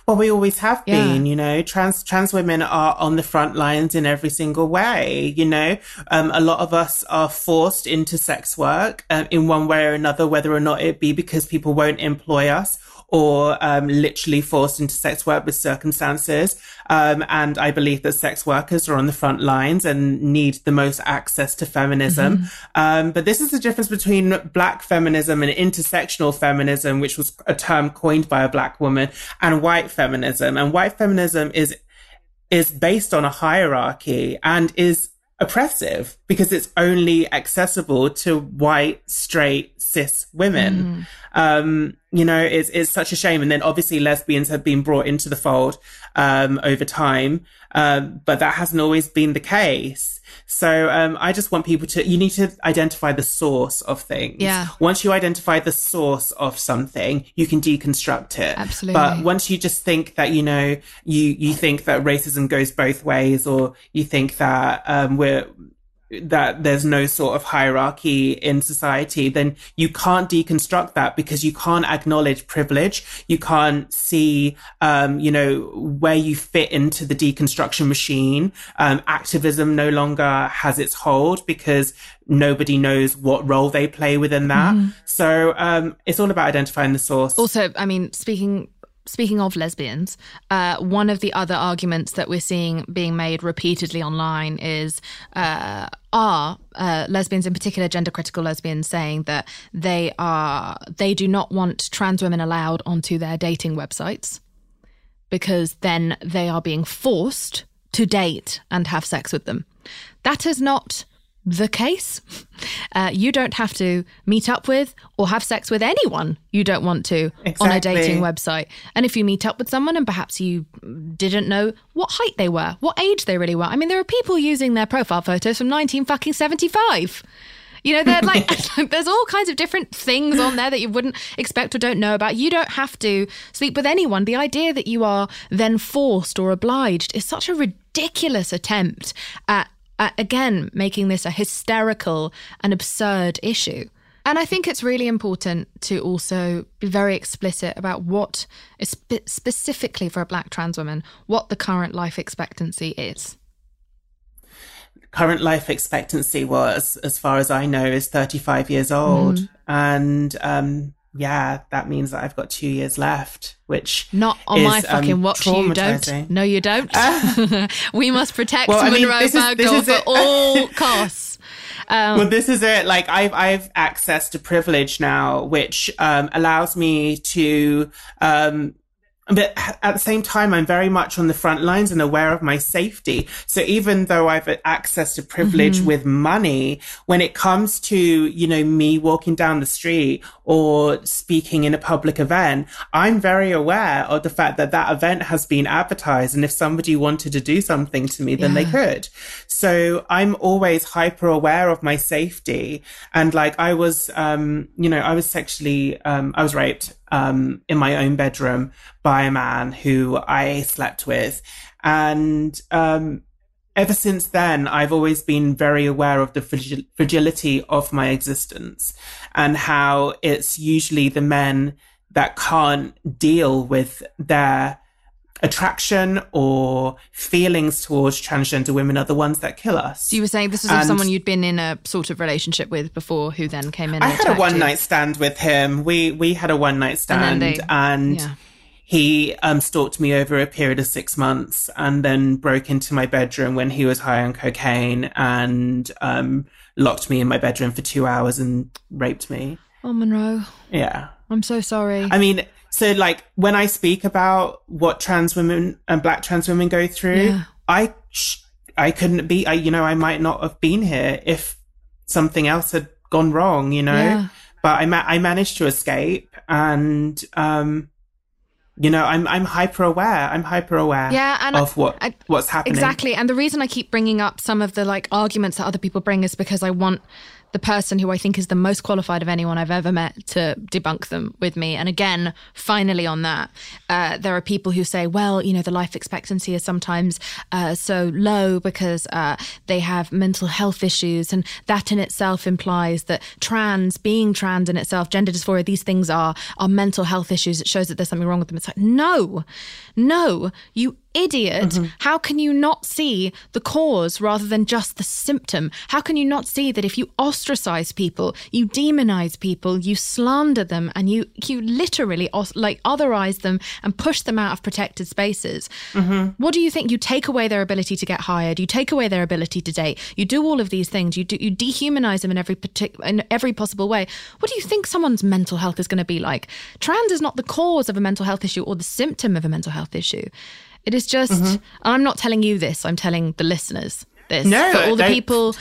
[0.07, 0.97] Well, we always have Yeah.
[0.97, 5.33] been, you know, trans, trans women are on the front lines in every single way,
[5.37, 5.77] you know.
[6.11, 9.93] Um, a lot of us are forced into sex work um, in one way or
[9.93, 12.79] another, whether or not it be because people won't employ us
[13.13, 16.61] or um, literally forced into sex work with circumstances.
[16.89, 20.73] Um, and I believe that sex workers are on the front lines and need the
[20.73, 22.45] most access to feminism.
[22.75, 27.55] Um, but this is the difference between black feminism and intersectional feminism, which was a
[27.55, 30.57] term coined by a black woman, and white feminism.
[30.57, 31.77] And white feminism is
[32.51, 39.80] is based on a hierarchy and is oppressive because it's only accessible to white, straight,
[39.91, 41.07] cis women.
[41.33, 43.43] Um, you know, it's, it's such a shame.
[43.43, 45.79] And then obviously lesbians have been brought into the fold,
[46.17, 47.45] um, over time.
[47.73, 50.21] Um, but that hasn't always been the case.
[50.47, 54.37] So, um, I just want people to, you need to identify the source of things.
[54.39, 54.69] Yeah.
[54.79, 58.59] Once you identify the source of something, you can deconstruct it.
[58.59, 58.95] Absolutely.
[58.95, 63.05] But once you just think that, you know, you, you think that racism goes both
[63.05, 65.47] ways or you think that, um, we're,
[66.11, 71.53] that there's no sort of hierarchy in society, then you can't deconstruct that because you
[71.53, 73.25] can't acknowledge privilege.
[73.29, 78.53] You can't see, um, you know, where you fit into the deconstruction machine.
[78.79, 81.95] Um, activism no longer has its hold because
[82.27, 84.75] nobody knows what role they play within that.
[85.05, 87.39] So, um, it's all about identifying the source.
[87.39, 88.69] Also, I mean, speaking
[89.11, 90.17] speaking of lesbians,
[90.51, 95.01] uh, one of the other arguments that we're seeing being made repeatedly online is
[95.35, 101.27] uh, are uh, lesbians, in particular gender critical lesbians, saying that they are they do
[101.27, 104.41] not want trans women allowed onto their dating websites
[105.29, 109.65] because then they are being forced to date and have sex with them.
[110.23, 111.05] That is not
[111.45, 112.21] the case.
[112.93, 116.85] Uh, you don't have to meet up with or have sex with anyone you don't
[116.85, 118.67] want to on a dating website.
[118.95, 120.67] And if you meet up with someone and perhaps you
[121.17, 123.65] didn't know what height they were, what age they really were.
[123.65, 127.23] I mean, there are people using their profile photos from 19 fucking 75.
[127.83, 128.47] You know, they're like,
[128.91, 132.15] there's all kinds of different things on there that you wouldn't expect or don't know
[132.15, 132.37] about.
[132.37, 134.25] You don't have to sleep with anyone.
[134.25, 139.15] The idea that you are then forced or obliged is such a ridiculous attempt
[139.49, 139.69] at,
[140.01, 143.89] at again, making this a hysterical and absurd issue.
[144.27, 148.47] And I think it's really important to also be very explicit about what,
[148.83, 153.37] spe- specifically for a black trans woman, what the current life expectancy is.
[155.11, 159.39] current life expectancy was, as far as I know, is 35 years old.
[159.39, 159.49] Mm.
[159.67, 164.65] And, um, yeah, that means that I've got two years left, which Not on is,
[164.65, 166.31] my um, fucking watch, you don't.
[166.31, 166.91] No, you don't.
[167.93, 170.03] we must protect Well, I mean, Munroe is- this for it.
[170.07, 171.39] all costs.
[171.89, 172.87] Um, well, this is it.
[172.87, 177.91] Like I've I've access to privilege now, which um, allows me to.
[178.21, 178.75] Um,
[179.33, 182.43] but at the same time, I'm very much on the front lines and aware of
[182.43, 183.29] my safety.
[183.47, 188.65] So even though I've access to privilege with money, when it comes to, you know,
[188.65, 194.23] me walking down the street or speaking in a public event, I'm very aware of
[194.23, 196.35] the fact that that event has been advertised.
[196.35, 199.09] And if somebody wanted to do something to me, then they could.
[199.47, 202.83] So I'm always hyper aware of my safety.
[203.15, 207.63] And like I was, um, you know, I was sexually, um, I was raped, um,
[207.69, 211.43] in my own bedroom by a man who I slept with.
[211.83, 213.23] And, um,
[213.77, 218.93] ever since then, I've always been very aware of the fragil- fragility of my existence
[219.35, 221.77] and how it's usually the men
[222.11, 224.80] that can't deal with their
[225.43, 230.09] attraction or feelings towards transgender women are the ones that kill us.
[230.09, 232.21] So you were saying this was of And- someone you'd been in a sort of
[232.21, 234.03] relationship with before, who then came in.
[234.03, 235.85] I and had a one night stand with him.
[235.85, 238.35] We we had a one night stand, they- and, yeah.
[238.85, 243.07] he um, stalked me over a period of six months, and then broke into my
[243.07, 247.83] bedroom when he was high on cocaine and um, locked me in my bedroom for
[247.83, 249.59] two hours and raped me.
[249.83, 252.07] Oh, Munroe, Yeah, I'm so sorry.
[252.11, 256.69] I mean, so like when I speak about what trans women and black trans women
[256.69, 257.43] go through, Yeah.
[257.69, 258.39] I sh-
[258.79, 259.47] I couldn't be.
[259.47, 261.57] I you know I might not have been here if
[262.07, 263.73] something else had gone wrong.
[263.73, 264.29] You know, Yeah.
[264.63, 267.91] but I ma- I managed to escape, and um,
[268.77, 270.07] you know, I'm I'm hyper aware.
[270.31, 271.13] I'm hyper aware.
[271.13, 273.15] Yeah, and of what I, what's happening exactly.
[273.15, 276.01] And the reason I keep bringing up some of the like arguments that other people
[276.01, 277.03] bring is because I want
[277.53, 280.57] the person who I think is the most qualified of anyone I've ever met to
[280.71, 281.77] debunk them with me.
[281.77, 283.51] And again, finally on that,
[283.89, 287.19] uh, there are people who say, well, you know, the life expectancy is sometimes
[287.53, 289.37] uh, so low because uh,
[289.67, 291.33] they have mental health issues.
[291.33, 296.11] And that in itself implies that trans, being trans in itself, gender dysphoria, these things
[296.11, 297.61] are, are mental health issues.
[297.61, 298.57] It shows that there's something wrong with them.
[298.57, 299.45] It's like, no,
[299.97, 301.71] no, you idiot.
[301.71, 301.87] Mm-hmm.
[302.01, 305.71] How can you not see the cause rather than just the symptom?
[305.89, 310.65] How can you not see that if you ostracize people, you demonize people, you slander
[310.65, 315.69] them, and you you literally like otherize them and push them out of protected spaces?
[315.93, 316.43] Mm-hmm.
[316.43, 316.91] What do you think?
[316.91, 318.61] You take away their ability to get hired.
[318.61, 319.99] You take away their ability to date.
[320.17, 321.17] You do all of these things.
[321.17, 324.07] You do you dehumanize them in every partic- in every possible way.
[324.39, 326.49] What do you think someone's mental health is going to be like?
[326.79, 329.49] Trans is not the cause of a mental health issue or the symptom of a
[329.49, 330.25] mental health issue.
[330.85, 331.63] It is just, mm-hmm.
[331.83, 334.47] I'm not telling you this, I'm telling the listeners this.
[334.47, 335.55] No, For all the people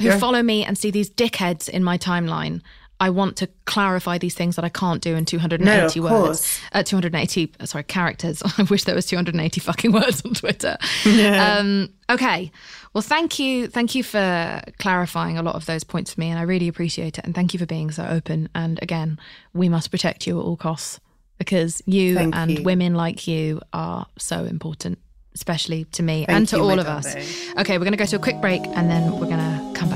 [0.00, 2.62] who follow me and see these dickheads in my timeline,
[2.98, 6.60] I want to clarify these things that I can't do in 280 no, words.
[6.72, 8.42] Uh, 280, sorry, characters.
[8.58, 10.78] I wish there was 280 fucking words on Twitter.
[11.04, 11.58] Yeah.
[11.58, 12.50] Um, okay.
[12.94, 13.68] Well, thank you.
[13.68, 16.30] Thank you for clarifying a lot of those points for me.
[16.30, 17.24] And I really appreciate it.
[17.24, 18.48] And thank you for being so open.
[18.54, 19.18] And again,
[19.52, 20.98] we must protect you at all costs
[21.38, 22.62] because you Thank and you.
[22.64, 24.98] women like you are so important,
[25.34, 27.14] especially to me Thank and to all of us.
[27.58, 29.90] Okay, we're going to go to a quick break and then we're going to come
[29.90, 29.95] back.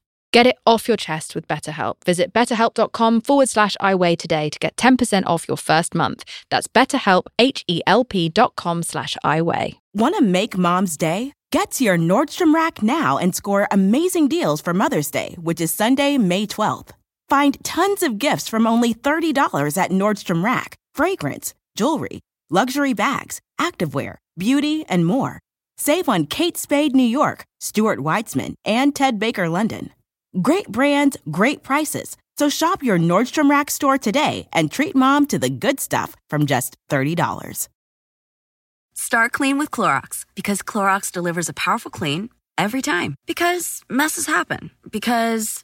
[0.31, 1.95] Get it off your chest with BetterHelp.
[2.05, 6.23] Visit betterhelp.com forward slash iWeigh today to get 10% off your first month.
[6.49, 9.77] That's betterhelp, H-E-L-P dot com slash iWeigh.
[9.93, 11.33] Want to make mom's day?
[11.51, 15.73] Get to your Nordstrom Rack now and score amazing deals for Mother's Day, which is
[15.73, 16.91] Sunday, May 12th.
[17.27, 20.75] Find tons of gifts from only $30 at Nordstrom Rack.
[20.95, 25.41] Fragrance, jewelry, luxury bags, activewear, beauty, and more.
[25.77, 29.91] Save on Kate Spade New York, Stuart Weitzman, and Ted Baker London.
[30.39, 32.15] Great brands, great prices.
[32.37, 36.45] So shop your Nordstrom Rack store today and treat mom to the good stuff from
[36.45, 37.67] just $30.
[38.93, 43.15] Start clean with Clorox because Clorox delivers a powerful clean every time.
[43.25, 44.71] Because messes happen.
[44.89, 45.63] Because.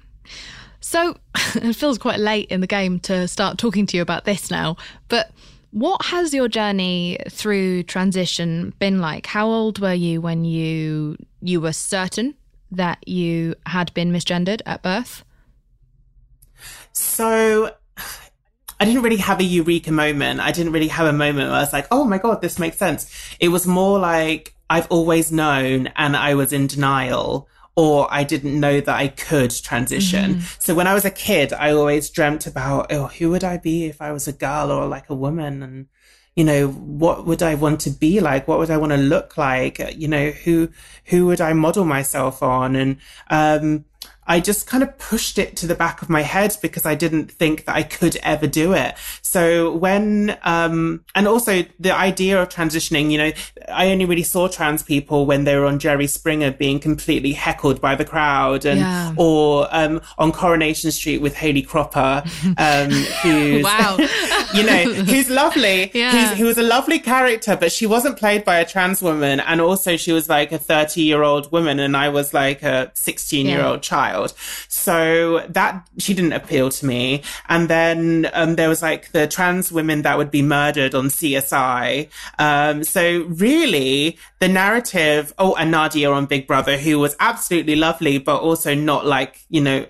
[0.91, 1.15] So
[1.55, 4.75] it feels quite late in the game to start talking to you about this now,
[5.07, 5.31] but
[5.71, 9.25] what has your journey through transition been like?
[9.25, 12.35] How old were you when you you were certain
[12.71, 15.23] that you had been misgendered at birth?
[16.91, 17.73] So
[18.77, 20.41] I didn't really have a eureka moment.
[20.41, 22.75] I didn't really have a moment where I was like, oh my God, this makes
[22.75, 23.09] sense.
[23.39, 28.59] It was more like I've always known and I was in denial or I didn't
[28.59, 30.35] know that I could transition.
[30.35, 30.59] Mm-hmm.
[30.59, 33.85] So when I was a kid, I always dreamt about, oh, who would I be
[33.85, 35.63] if I was a girl or like a woman?
[35.63, 35.87] And,
[36.35, 38.47] you know, what would I want to be like?
[38.47, 39.79] What would I want to look like?
[39.95, 40.69] You know, who,
[41.05, 42.75] who would I model myself on?
[42.75, 42.97] And,
[43.29, 43.85] um,
[44.31, 47.29] I just kind of pushed it to the back of my head because I didn't
[47.29, 48.95] think that I could ever do it.
[49.21, 53.31] So when, um, and also the idea of transitioning, you know,
[53.67, 57.81] I only really saw trans people when they were on Jerry Springer being completely heckled
[57.81, 59.13] by the crowd and, yeah.
[59.17, 62.23] or, um, on Coronation Street with Hayley Cropper,
[62.57, 62.89] um,
[63.23, 63.97] who's, wow.
[64.53, 65.91] you know, who's lovely.
[66.01, 66.35] Yeah.
[66.35, 69.39] who was a lovely character, but she wasn't played by a trans woman.
[69.41, 72.91] And also she was like a 30 year old woman and I was like a
[72.93, 74.37] 16 year old child child.
[74.67, 77.23] So that she didn't appeal to me.
[77.49, 82.09] And then um, there was like the trans women that would be murdered on CSI.
[82.39, 85.33] Um, so really, the narrative.
[85.37, 89.61] Oh, and Nadia on Big Brother, who was absolutely lovely, but also not like you
[89.61, 89.85] know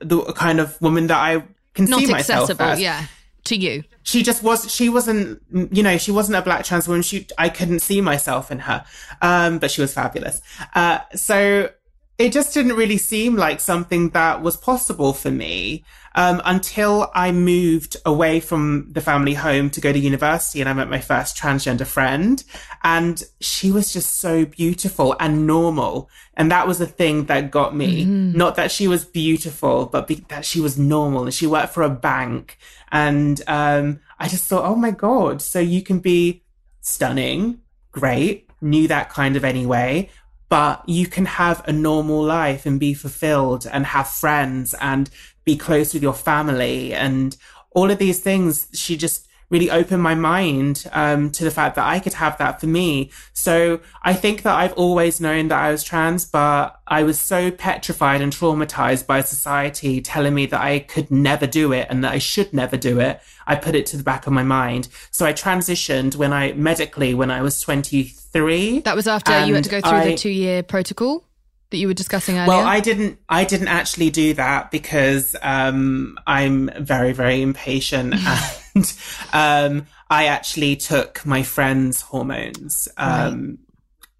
[0.00, 1.44] the kind of woman that I
[1.74, 2.80] can not see myself accessible, as.
[2.80, 3.06] Yeah,
[3.44, 5.40] to you she just was she wasn't
[5.72, 8.84] you know she wasn't a black trans woman she i couldn't see myself in her
[9.22, 10.40] um but she was fabulous
[10.74, 11.68] uh so
[12.16, 15.84] it just didn't really seem like something that was possible for me
[16.14, 20.74] um, until I moved away from the family home to go to university and I
[20.74, 22.42] met my first transgender friend.
[22.84, 26.08] And she was just so beautiful and normal.
[26.34, 28.04] And that was the thing that got me.
[28.04, 28.38] Mm-hmm.
[28.38, 31.82] Not that she was beautiful, but be- that she was normal and she worked for
[31.82, 32.58] a bank.
[32.92, 36.44] And um, I just thought, oh my God, so you can be
[36.80, 37.60] stunning,
[37.90, 40.10] great, knew that kind of anyway,
[40.48, 45.10] but you can have a normal life and be fulfilled and have friends and
[45.44, 47.36] be close with your family and
[47.70, 48.68] all of these things.
[48.72, 52.60] She just really opened my mind um, to the fact that I could have that
[52.60, 53.10] for me.
[53.32, 57.50] So I think that I've always known that I was trans, but I was so
[57.50, 62.12] petrified and traumatized by society telling me that I could never do it and that
[62.12, 63.20] I should never do it.
[63.46, 64.88] I put it to the back of my mind.
[65.10, 68.80] So I transitioned when I medically when I was 23 three.
[68.80, 71.24] That was after you had to go through I, the two year protocol
[71.70, 72.48] that you were discussing earlier.
[72.48, 73.18] Well, I didn't.
[73.28, 78.14] I didn't actually do that because um, I'm very, very impatient,
[78.74, 78.94] and
[79.32, 83.58] um, I actually took my friend's hormones, um, right.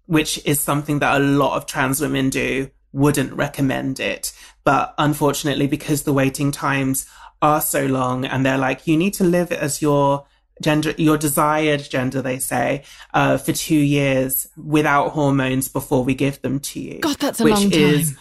[0.07, 2.71] which is something that a lot of trans women do.
[2.93, 4.31] Wouldn't recommend it,
[4.63, 7.05] but unfortunately, because the waiting times
[7.41, 10.25] are so long, and they're like, you need to live as your
[10.61, 12.83] gender, your desired gender, they say,
[13.13, 16.99] uh, for two years without hormones before we give them to you.
[16.99, 17.81] God, that's a long time.
[17.81, 18.17] Is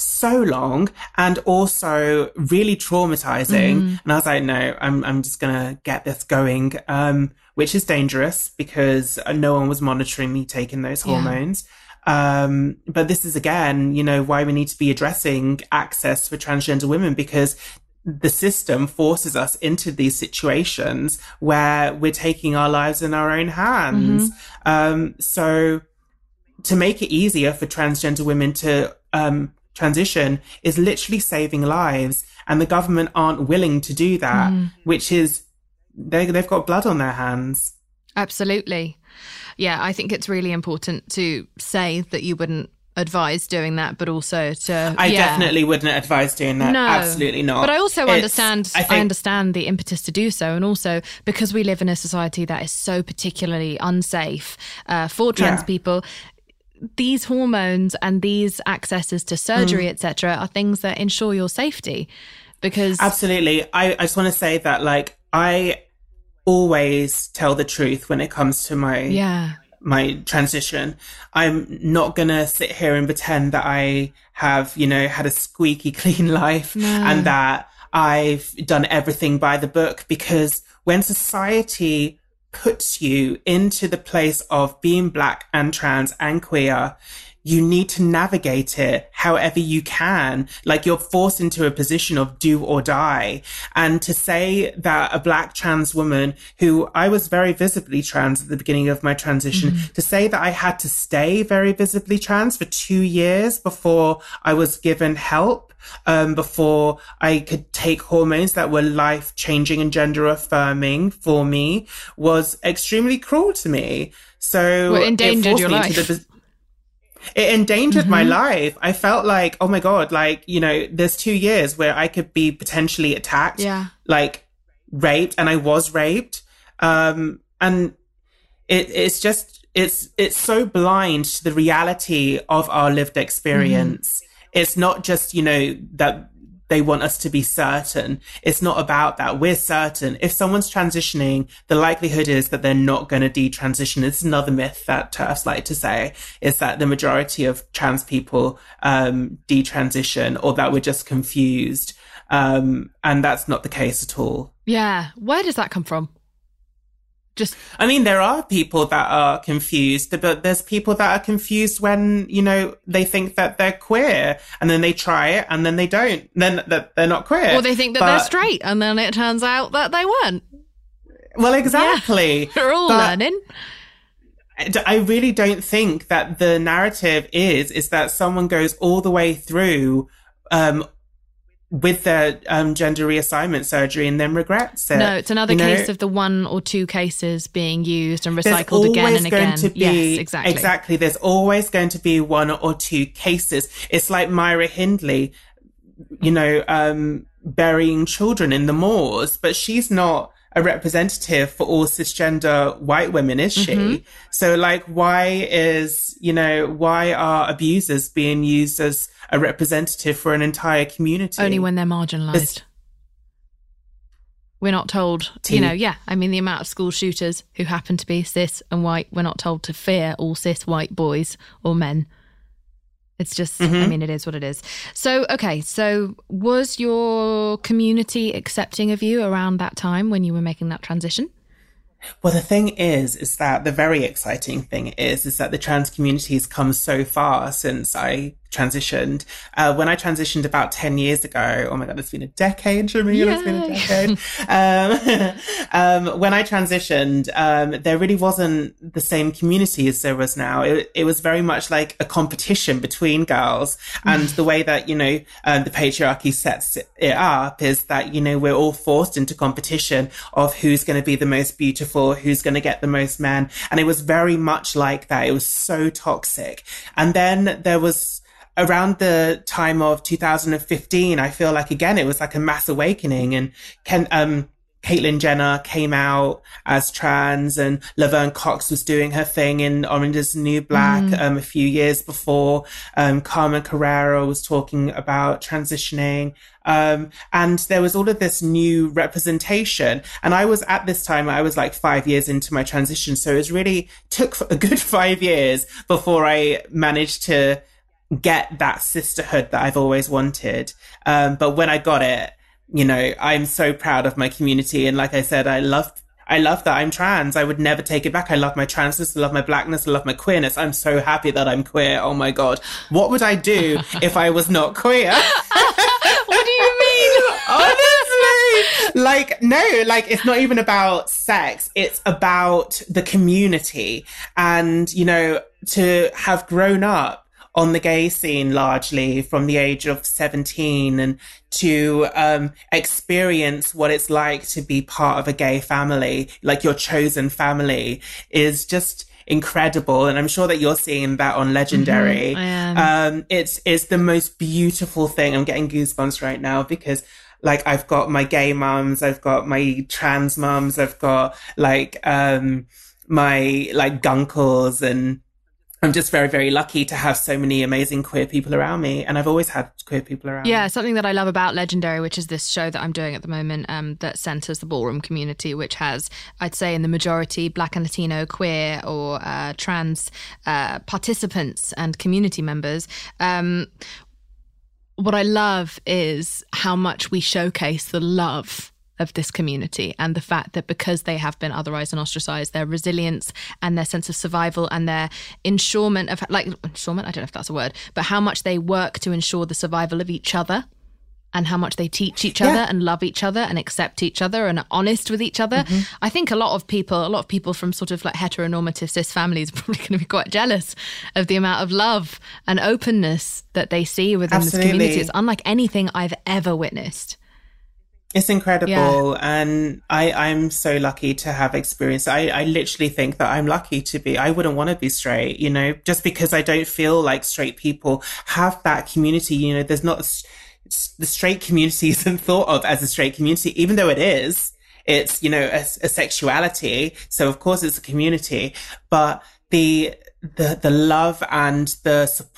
[0.00, 3.80] so long and also really traumatizing.
[3.80, 4.00] Mm.
[4.04, 6.74] And I was like, no, I'm, I'm just going to get this going.
[6.86, 11.64] Um, which is dangerous because no one was monitoring me taking those hormones.
[12.06, 12.44] Yeah.
[12.44, 16.36] Um, but this is again, you know, why we need to be addressing access for
[16.36, 17.56] transgender women because
[18.04, 23.48] the system forces us into these situations where we're taking our lives in our own
[23.48, 24.30] hands.
[24.30, 24.68] Mm-hmm.
[24.68, 25.82] Um, so
[26.62, 32.24] to make it easier for transgender women to um, transition is literally saving lives.
[32.46, 34.72] And the government aren't willing to do that, mm.
[34.84, 35.42] which is
[35.94, 37.74] they, they've got blood on their hands.
[38.16, 38.96] Absolutely.
[39.56, 44.08] Yeah, I think it's really important to say that you wouldn't advise doing that, but
[44.08, 44.94] also to.
[44.98, 45.28] I yeah.
[45.28, 46.72] definitely wouldn't advise doing that.
[46.72, 47.62] No, absolutely not.
[47.62, 48.72] But I also it's, understand.
[48.74, 51.88] I, think, I, understand the impetus to do so, and also because we live in
[51.88, 55.66] a society that is so particularly unsafe uh, for trans yeah.
[55.66, 56.04] people.
[56.96, 59.90] These hormones and these accesses to surgery, mm.
[59.90, 62.08] etc., are things that ensure your safety.
[62.60, 65.82] Because absolutely, I, I just want to say that, like, I
[66.44, 70.96] always tell the truth when it comes to my yeah my transition.
[71.32, 75.92] I'm not gonna sit here and pretend that I have, you know, had a squeaky
[76.00, 76.86] clean life no.
[76.86, 82.18] and that I've done everything by the book because when society
[82.52, 86.96] puts you into the place of being black and trans and queer,
[87.48, 90.46] you need to navigate it however you can.
[90.66, 93.42] Like you're forced into a position of do or die.
[93.74, 98.48] And to say that a black trans woman who I was very visibly trans at
[98.48, 99.92] the beginning of my transition, mm-hmm.
[99.94, 104.52] to say that I had to stay very visibly trans for two years before I
[104.52, 105.72] was given help
[106.06, 111.86] um, before I could take hormones that were life changing and gender affirming for me
[112.16, 114.12] was extremely cruel to me.
[114.38, 115.94] So well, endangered your life.
[115.94, 116.24] The,
[117.34, 118.10] it endangered mm-hmm.
[118.10, 118.76] my life.
[118.80, 122.32] I felt like, oh my God, like, you know, there's two years where I could
[122.32, 123.86] be potentially attacked, yeah.
[124.06, 124.46] like
[124.90, 126.42] raped, and I was raped.
[126.78, 127.94] Um, and
[128.68, 134.22] it, it's just, it's it's so blind to the reality of our lived experience.
[134.22, 134.60] Mm.
[134.60, 136.30] It's not just, you know, that
[136.68, 138.20] they want us to be certain.
[138.42, 139.40] It's not about that.
[139.40, 140.16] We're certain.
[140.20, 144.02] If someone's transitioning, the likelihood is that they're not going to detransition.
[144.02, 148.58] It's another myth that TERFs like to say is that the majority of trans people
[148.82, 151.94] um, detransition or that we're just confused.
[152.30, 154.52] Um, and that's not the case at all.
[154.66, 155.08] Yeah.
[155.16, 156.10] Where does that come from?
[157.38, 161.80] Just, I mean, there are people that are confused, but there's people that are confused
[161.80, 165.76] when, you know, they think that they're queer and then they try it and then
[165.76, 167.54] they don't, then that they're not queer.
[167.54, 170.42] Or they think that but, they're straight and then it turns out that they weren't.
[171.36, 172.50] Well, exactly.
[172.56, 173.40] Yeah, we're all but, learning.
[174.86, 179.34] I really don't think that the narrative is is that someone goes all the way
[179.34, 180.08] through
[180.50, 180.84] um,
[181.70, 184.96] with their um, gender reassignment surgery and then regrets it.
[184.96, 185.92] No, it's another you case know?
[185.92, 189.56] of the one or two cases being used and recycled again and again.
[189.58, 190.52] To be, yes, exactly.
[190.52, 190.96] Exactly.
[190.96, 193.68] There's always going to be one or two cases.
[193.90, 195.34] It's like Myra Hindley,
[196.22, 201.86] you know, um, burying children in the moors, but she's not a representative for all
[201.86, 203.74] cisgender white women, is she?
[203.74, 204.04] Mm-hmm.
[204.30, 210.34] So like, why is, you know, why are abusers being used as a representative for
[210.34, 211.42] an entire community?
[211.42, 212.62] Only when they're marginalized.
[214.60, 215.96] we're not told, you know, yeah.
[216.06, 219.22] I mean, the amount of school shooters who happen to be cis and white, we're
[219.22, 222.06] not told to fear all cis white boys or men.
[223.18, 223.74] It's just, mm-hmm.
[223.74, 224.62] I mean, it is what it is.
[224.94, 225.60] So, okay.
[225.60, 230.82] So, was your community accepting of you around that time when you were making that
[230.82, 231.30] transition?
[232.22, 235.90] Well, the thing is, is that the very exciting thing is, is that the trans
[235.90, 239.24] community has come so far since I transitioned.
[239.56, 242.86] Uh, when I transitioned about 10 years ago, oh my God, it's been a decade,
[242.86, 244.18] Jameela, it's been a decade.
[245.72, 250.36] um, um, when I transitioned, um, there really wasn't the same community as there was
[250.36, 250.62] now.
[250.62, 253.78] It, it was very much like a competition between girls.
[254.04, 258.20] And the way that, you know, um, the patriarchy sets it up is that, you
[258.20, 262.42] know, we're all forced into competition of who's going to be the most beautiful, who's
[262.42, 263.50] going to get the most men.
[263.70, 265.26] And it was very much like that.
[265.26, 266.64] It was so toxic.
[266.96, 268.17] And then there was,
[268.58, 273.34] around the time of 2015, I feel like again, it was like a mass awakening
[273.34, 273.52] and
[273.84, 274.48] Ken, um,
[274.82, 280.16] Caitlyn Jenner came out as trans and Laverne Cox was doing her thing in Orange
[280.16, 281.20] is New Black mm.
[281.20, 282.64] um, a few years before.
[282.96, 286.34] Um, Carmen Carrera was talking about transitioning.
[286.64, 290.02] Um, and there was all of this new representation.
[290.22, 293.16] And I was at this time, I was like five years into my transition.
[293.16, 297.62] So it was really took a good five years before I managed to
[298.20, 300.72] get that sisterhood that I've always wanted.
[301.04, 302.32] Um, but when I got it,
[302.72, 304.86] you know, I'm so proud of my community.
[304.86, 305.92] And like I said, I love,
[306.26, 307.36] I love that I'm trans.
[307.36, 308.30] I would never take it back.
[308.30, 309.16] I love my transness.
[309.16, 309.86] I love my blackness.
[309.86, 310.58] I love my queerness.
[310.58, 312.00] I'm so happy that I'm queer.
[312.00, 312.60] Oh my God.
[312.90, 315.10] What would I do if I was not queer?
[316.26, 317.22] what do you mean?
[317.48, 321.70] Honestly, like, no, like, it's not even about sex.
[321.74, 324.04] It's about the community.
[324.36, 327.27] And, you know, to have grown up
[327.58, 331.18] on the gay scene largely from the age of 17 and
[331.50, 336.72] to um, experience what it's like to be part of a gay family, like your
[336.72, 338.00] chosen family,
[338.30, 340.06] is just incredible.
[340.06, 342.36] And I'm sure that you're seeing that on Legendary.
[342.36, 345.34] Mm-hmm, um, it's, it's the most beautiful thing.
[345.34, 347.02] I'm getting goosebumps right now because
[347.42, 352.68] like I've got my gay mums, I've got my trans mums, I've got like, um,
[353.08, 355.22] my like gunkles and
[355.80, 359.04] I'm just very, very lucky to have so many amazing queer people around me.
[359.04, 360.68] And I've always had queer people around yeah, me.
[360.70, 363.28] something that I love about Legendary, which is this show that I'm doing at the
[363.28, 366.10] moment um, that centers the ballroom community, which has,
[366.40, 370.10] I'd say, in the majority, Black and Latino, queer, or uh, trans
[370.46, 372.88] uh, participants and community members.
[373.20, 373.68] Um,
[374.96, 380.20] what I love is how much we showcase the love of this community and the
[380.20, 383.32] fact that because they have been otherized and ostracized, their resilience
[383.62, 385.10] and their sense of survival and their
[385.44, 388.58] ensurement of like ensurement, I don't know if that's a word, but how much they
[388.58, 390.64] work to ensure the survival of each other
[391.34, 392.66] and how much they teach each other yeah.
[392.68, 395.58] and love each other and accept each other and are honest with each other.
[395.58, 395.94] Mm-hmm.
[396.00, 398.88] I think a lot of people, a lot of people from sort of like heteronormative
[398.88, 400.74] cis families are probably going to be quite jealous
[401.14, 404.58] of the amount of love and openness that they see within Absolutely.
[404.58, 405.00] this community.
[405.00, 407.18] It's unlike anything I've ever witnessed.
[408.14, 408.72] It's incredible.
[408.72, 409.18] Yeah.
[409.20, 412.08] And I, I'm so lucky to have experienced.
[412.08, 415.38] I, I literally think that I'm lucky to be, I wouldn't want to be straight,
[415.38, 419.36] you know, just because I don't feel like straight people have that community.
[419.36, 419.98] You know, there's not,
[420.98, 424.52] the straight community isn't thought of as a straight community, even though it is.
[424.86, 426.96] It's, you know, a, a sexuality.
[427.10, 428.54] So of course it's a community,
[428.88, 432.37] but the the the love and the support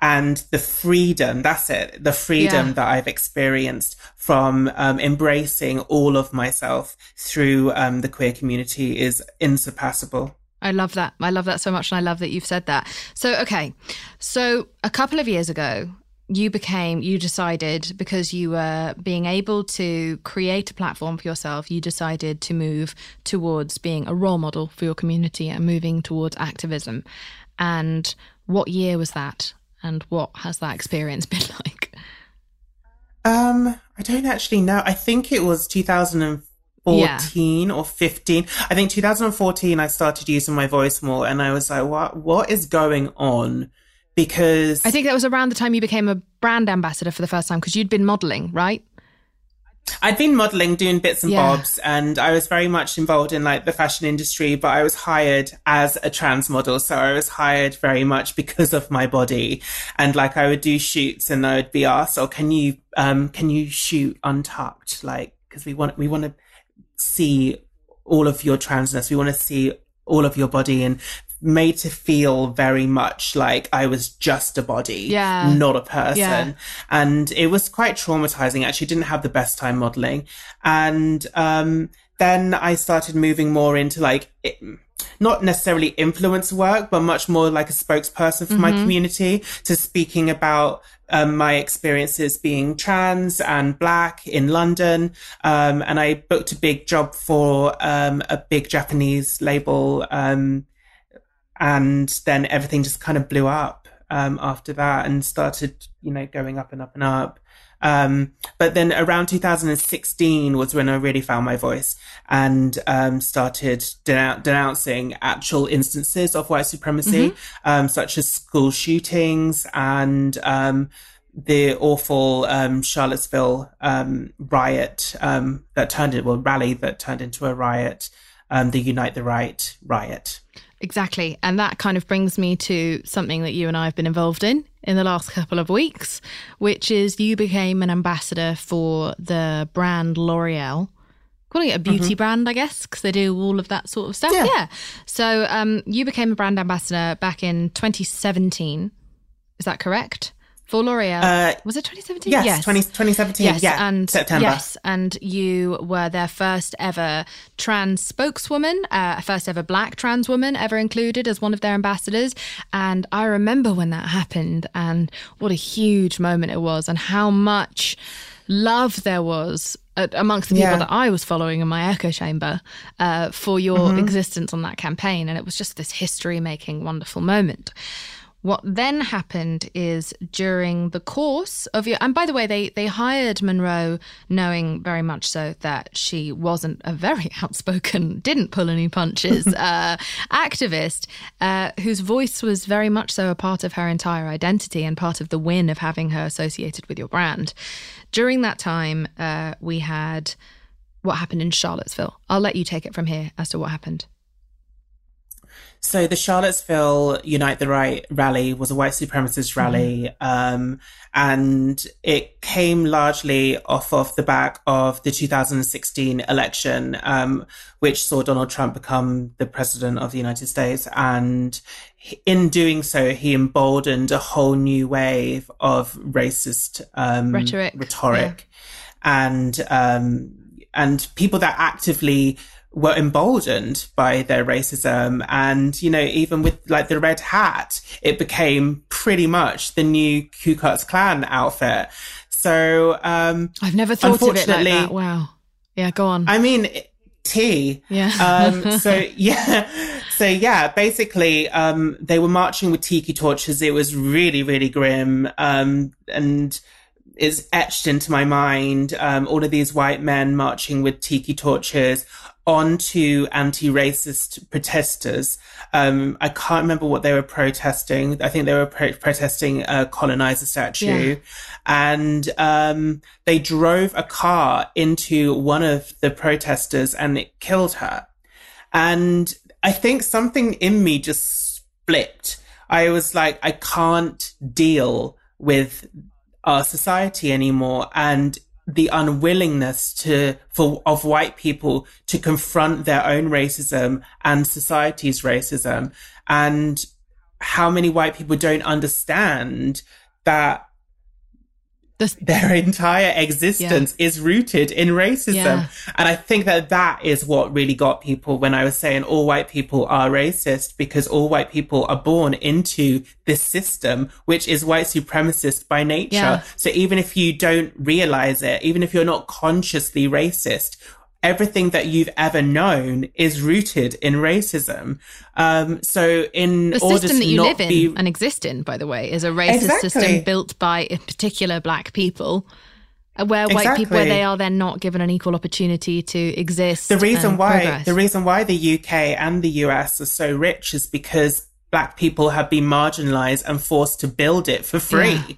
[0.00, 2.72] and the freedom that's it the freedom Yeah.
[2.74, 9.22] that i've experienced from um, embracing all of myself through um, the queer community is
[9.40, 11.14] insurpassable I love that.
[11.20, 11.90] I love that so much.
[11.90, 12.86] And I love that you've said that.
[13.14, 13.74] So, okay.
[14.20, 15.90] So, a couple of years ago,
[16.28, 21.68] you became, you decided because you were being able to create a platform for yourself,
[21.68, 22.94] you decided to move
[23.24, 27.02] towards being a role model for your community and moving towards activism.
[27.58, 28.14] And
[28.52, 29.54] what year was that?
[29.82, 31.92] And what has that experience been like?
[33.24, 39.80] um i don't actually know i think it was 2014 or 15 i think 2014
[39.80, 43.70] i started using my voice more and i was like what what is going on
[44.14, 47.28] because I think that was around the time you became a brand ambassador for the
[47.28, 48.84] first time because you'd been modeling, right?
[50.00, 51.42] I'd been modeling, doing bits and Yeah.
[51.56, 54.94] bobs, and I was very much involved in like the fashion industry, but I was
[54.94, 56.80] hired as a trans model.
[56.80, 59.62] So I was hired very much because of my body.
[59.96, 63.28] And like I would do shoots and I would be asked, oh, can you, um,
[63.28, 65.04] can you shoot untucked?
[65.04, 66.34] Like, cause we want, we want to
[66.96, 67.58] see
[68.04, 69.10] all of your transness.
[69.10, 69.72] We want to see
[70.04, 71.00] all of your body and
[71.42, 75.52] made to feel very much like I was just a body, Yeah.
[75.52, 76.18] not a person.
[76.18, 76.52] Yeah.
[76.90, 78.64] And it was quite traumatizing.
[78.64, 80.26] Actually, didn't have the best time modeling.
[80.64, 84.58] And, um, then I started moving more into like, it,
[85.18, 90.30] not necessarily influence work, but much more like a spokesperson for my community to speaking
[90.30, 95.12] about um, my experiences being trans and black in London.
[95.42, 100.06] Um, and I booked a big job for um, a big Japanese label.
[101.58, 106.26] And then everything just kind of blew up um, after that and started, you know,
[106.26, 107.38] going up and up and up.
[107.82, 111.96] Um, but then around 2016 was when I really found my voice
[112.28, 117.34] and um, started denou- denouncing actual instances of white supremacy,
[117.64, 120.90] um, such as school shootings and um,
[121.34, 127.46] the awful um, Charlottesville um, riot um, that turned it, well, rally that turned into
[127.46, 128.10] a riot,
[128.50, 130.40] um, the Unite the Right riot.
[130.82, 131.38] Exactly.
[131.44, 134.42] And that kind of brings me to something that you and I have been involved
[134.42, 136.20] in in the last couple of weeks,
[136.58, 140.88] which is you became an ambassador for the brand L'Oreal.
[141.50, 144.16] Calling it a beauty brand, I guess, because they do all of that sort of
[144.16, 144.32] stuff.
[144.32, 144.46] Yeah.
[144.46, 144.66] Yeah.
[145.06, 148.90] So um, you became a brand ambassador back in 2017.
[149.58, 150.32] Is that correct?
[150.72, 151.22] For L'Oreal.
[151.22, 152.32] Uh, was it 2017?
[152.32, 153.44] Yes, 20, 2017.
[153.44, 154.40] Yes, yeah, and September.
[154.46, 157.26] Yes, and you were their first ever
[157.58, 162.34] trans spokeswoman, uh, first ever black trans woman ever included as one of their ambassadors.
[162.72, 167.28] And I remember when that happened, and what a huge moment it was, and how
[167.30, 167.98] much
[168.48, 170.78] love there was amongst the people Yeah.
[170.78, 172.62] that I was following in my echo chamber
[172.98, 173.98] uh, for your Mm-hmm.
[173.98, 175.28] existence on that campaign.
[175.28, 177.74] And it was just this history making, wonderful moment.
[178.42, 182.86] What then happened is during the course of your, and by the way, they they
[182.86, 188.88] hired Munroe knowing very much so that she wasn't a very outspoken, didn't pull any
[188.88, 189.96] punches uh,
[190.32, 191.06] activist,
[191.40, 195.20] uh, whose voice was very much so a part of her entire identity and part
[195.20, 197.54] of the win of having her associated with your brand.
[198.10, 200.34] During that time, uh, we had
[201.02, 202.18] what happened in Charlottesville.
[202.28, 204.06] I'll let you take it from here as to what happened.
[205.84, 210.78] So the Charlottesville Unite the Right rally was a white supremacist rally, um,
[211.12, 217.46] and it came largely off of the back of the 2016 election, um,
[217.80, 220.86] which saw Donald Trump become the president of the United States.
[220.94, 221.60] And
[222.26, 228.48] in doing so, he emboldened a whole new wave of racist um, Rhetoric, rhetoric,
[229.02, 230.34] and um,
[230.74, 232.38] and people that actively
[232.72, 235.24] were emboldened by their racism.
[235.28, 240.28] And, you know, even with like the red hat, it became pretty much the new
[240.42, 241.88] Ku Klux Klan outfit.
[242.30, 244.90] So, um, I've never thought of it like that.
[244.90, 245.28] Wow.
[245.76, 246.28] Yeah, go on.
[246.28, 246.68] I mean,
[247.24, 247.82] T.
[247.88, 248.10] Yeah.
[248.20, 249.68] um, so yeah,
[250.16, 253.62] so yeah, basically, um, they were marching with tiki torches.
[253.62, 255.28] It was really, really grim.
[255.38, 256.58] Um, and
[257.16, 258.94] is etched into my mind.
[258.98, 262.06] Um, all of these white men marching with tiki torches
[262.46, 265.38] onto anti-racist protesters.
[265.72, 268.20] Um, I can't remember what they were protesting.
[268.20, 271.10] I think they were pro- protesting a colonizer statue.
[271.10, 271.16] Yeah.
[271.66, 278.06] And, um, they drove a car into one of the protesters and it killed her.
[278.72, 279.32] And
[279.62, 282.38] I think something in me just split.
[282.68, 285.86] I was like, I can't deal with
[286.42, 287.86] our society anymore.
[287.94, 288.36] And
[288.74, 295.92] the unwillingness to for of white people to confront their own racism and society's racism.
[296.28, 296.84] And
[297.40, 299.82] how many white people don't understand
[300.24, 300.66] that
[302.20, 304.06] their entire existence yeah.
[304.06, 305.34] is rooted in racism.
[305.34, 305.68] Yeah.
[305.96, 309.26] And I think that that is what really got people when I was saying all
[309.26, 314.64] white people are racist because all white people are born into this system, which is
[314.64, 316.16] white supremacist by nature.
[316.16, 316.42] Yeah.
[316.56, 320.76] So even if you don't realize it, even if you're not consciously racist,
[321.22, 324.98] everything that you've ever known is rooted in racism.
[325.36, 327.94] Um, so in the system that you live in be...
[327.96, 329.90] and exist in, by the way, is a racist exactly.
[329.90, 332.46] system built by in particular black people.
[333.14, 333.84] Uh, where white exactly.
[333.84, 336.88] people, where they are then not given an equal opportunity to exist.
[336.88, 337.84] The reason why, progress.
[337.84, 342.30] the reason why the UK and the US are so rich is because black people
[342.30, 345.20] have been marginalized and forced to build it for free.
[345.28, 345.34] Yeah.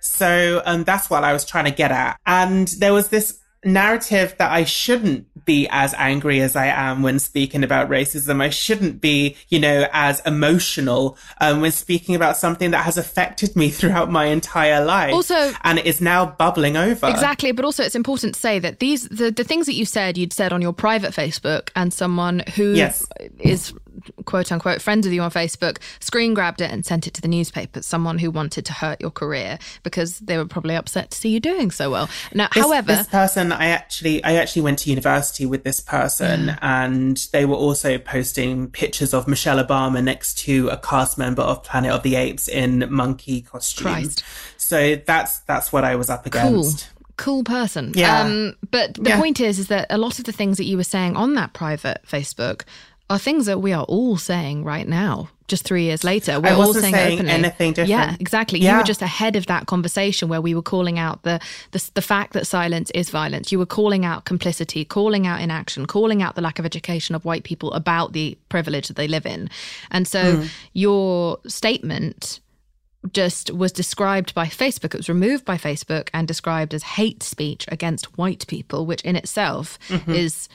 [0.00, 2.18] So, um, that's what I was trying to get at.
[2.24, 7.18] And there was this narrative that I shouldn't be as angry as I am when
[7.18, 8.40] speaking about racism.
[8.42, 13.56] I shouldn't be, you know, as emotional um, when speaking about something that has affected
[13.56, 15.12] me throughout my entire life.
[15.12, 17.08] Also, and it is now bubbling over.
[17.08, 20.16] Exactly, but also it's important to say that these the, the things that you said
[20.16, 23.06] you'd said on your private Facebook and someone who yes.
[23.38, 23.72] is
[24.24, 27.28] quote unquote friends with you on Facebook screen grabbed it and sent it to the
[27.28, 27.82] newspaper.
[27.82, 31.40] Someone who wanted to hurt your career because they were probably upset to see you
[31.40, 32.08] doing so well.
[32.34, 36.46] Now, this, however, this person I actually I actually went to university with this person,
[36.46, 36.58] yeah.
[36.62, 41.62] and they were also posting pictures of Michelle Obama next to a cast member of
[41.62, 44.10] Planet of the Apes in monkey costume.
[44.56, 46.88] So that's that's what I was up against.
[46.88, 47.92] Cool cool person.
[47.94, 48.22] Yeah.
[48.22, 49.20] Um, but the yeah.
[49.20, 51.52] point is, is that a lot of the things that you were saying on that
[51.52, 52.62] private Facebook
[53.10, 55.30] are things that we are all saying right now.
[55.46, 57.32] Just three years later, we're all saying, saying openly.
[57.32, 57.88] anything different.
[57.88, 58.58] Yeah, exactly.
[58.58, 58.72] Yeah.
[58.72, 61.40] You were just ahead of that conversation where we were calling out the,
[61.70, 63.50] the the fact that silence is violence.
[63.50, 67.24] You were calling out complicity, calling out inaction, calling out the lack of education of
[67.24, 69.48] white people about the privilege that they live in.
[69.90, 70.50] And so mm.
[70.74, 72.40] your statement
[73.12, 74.92] just was described by Facebook.
[74.92, 79.16] It was removed by Facebook and described as hate speech against white people, which in
[79.16, 80.12] itself mm-hmm.
[80.12, 80.48] is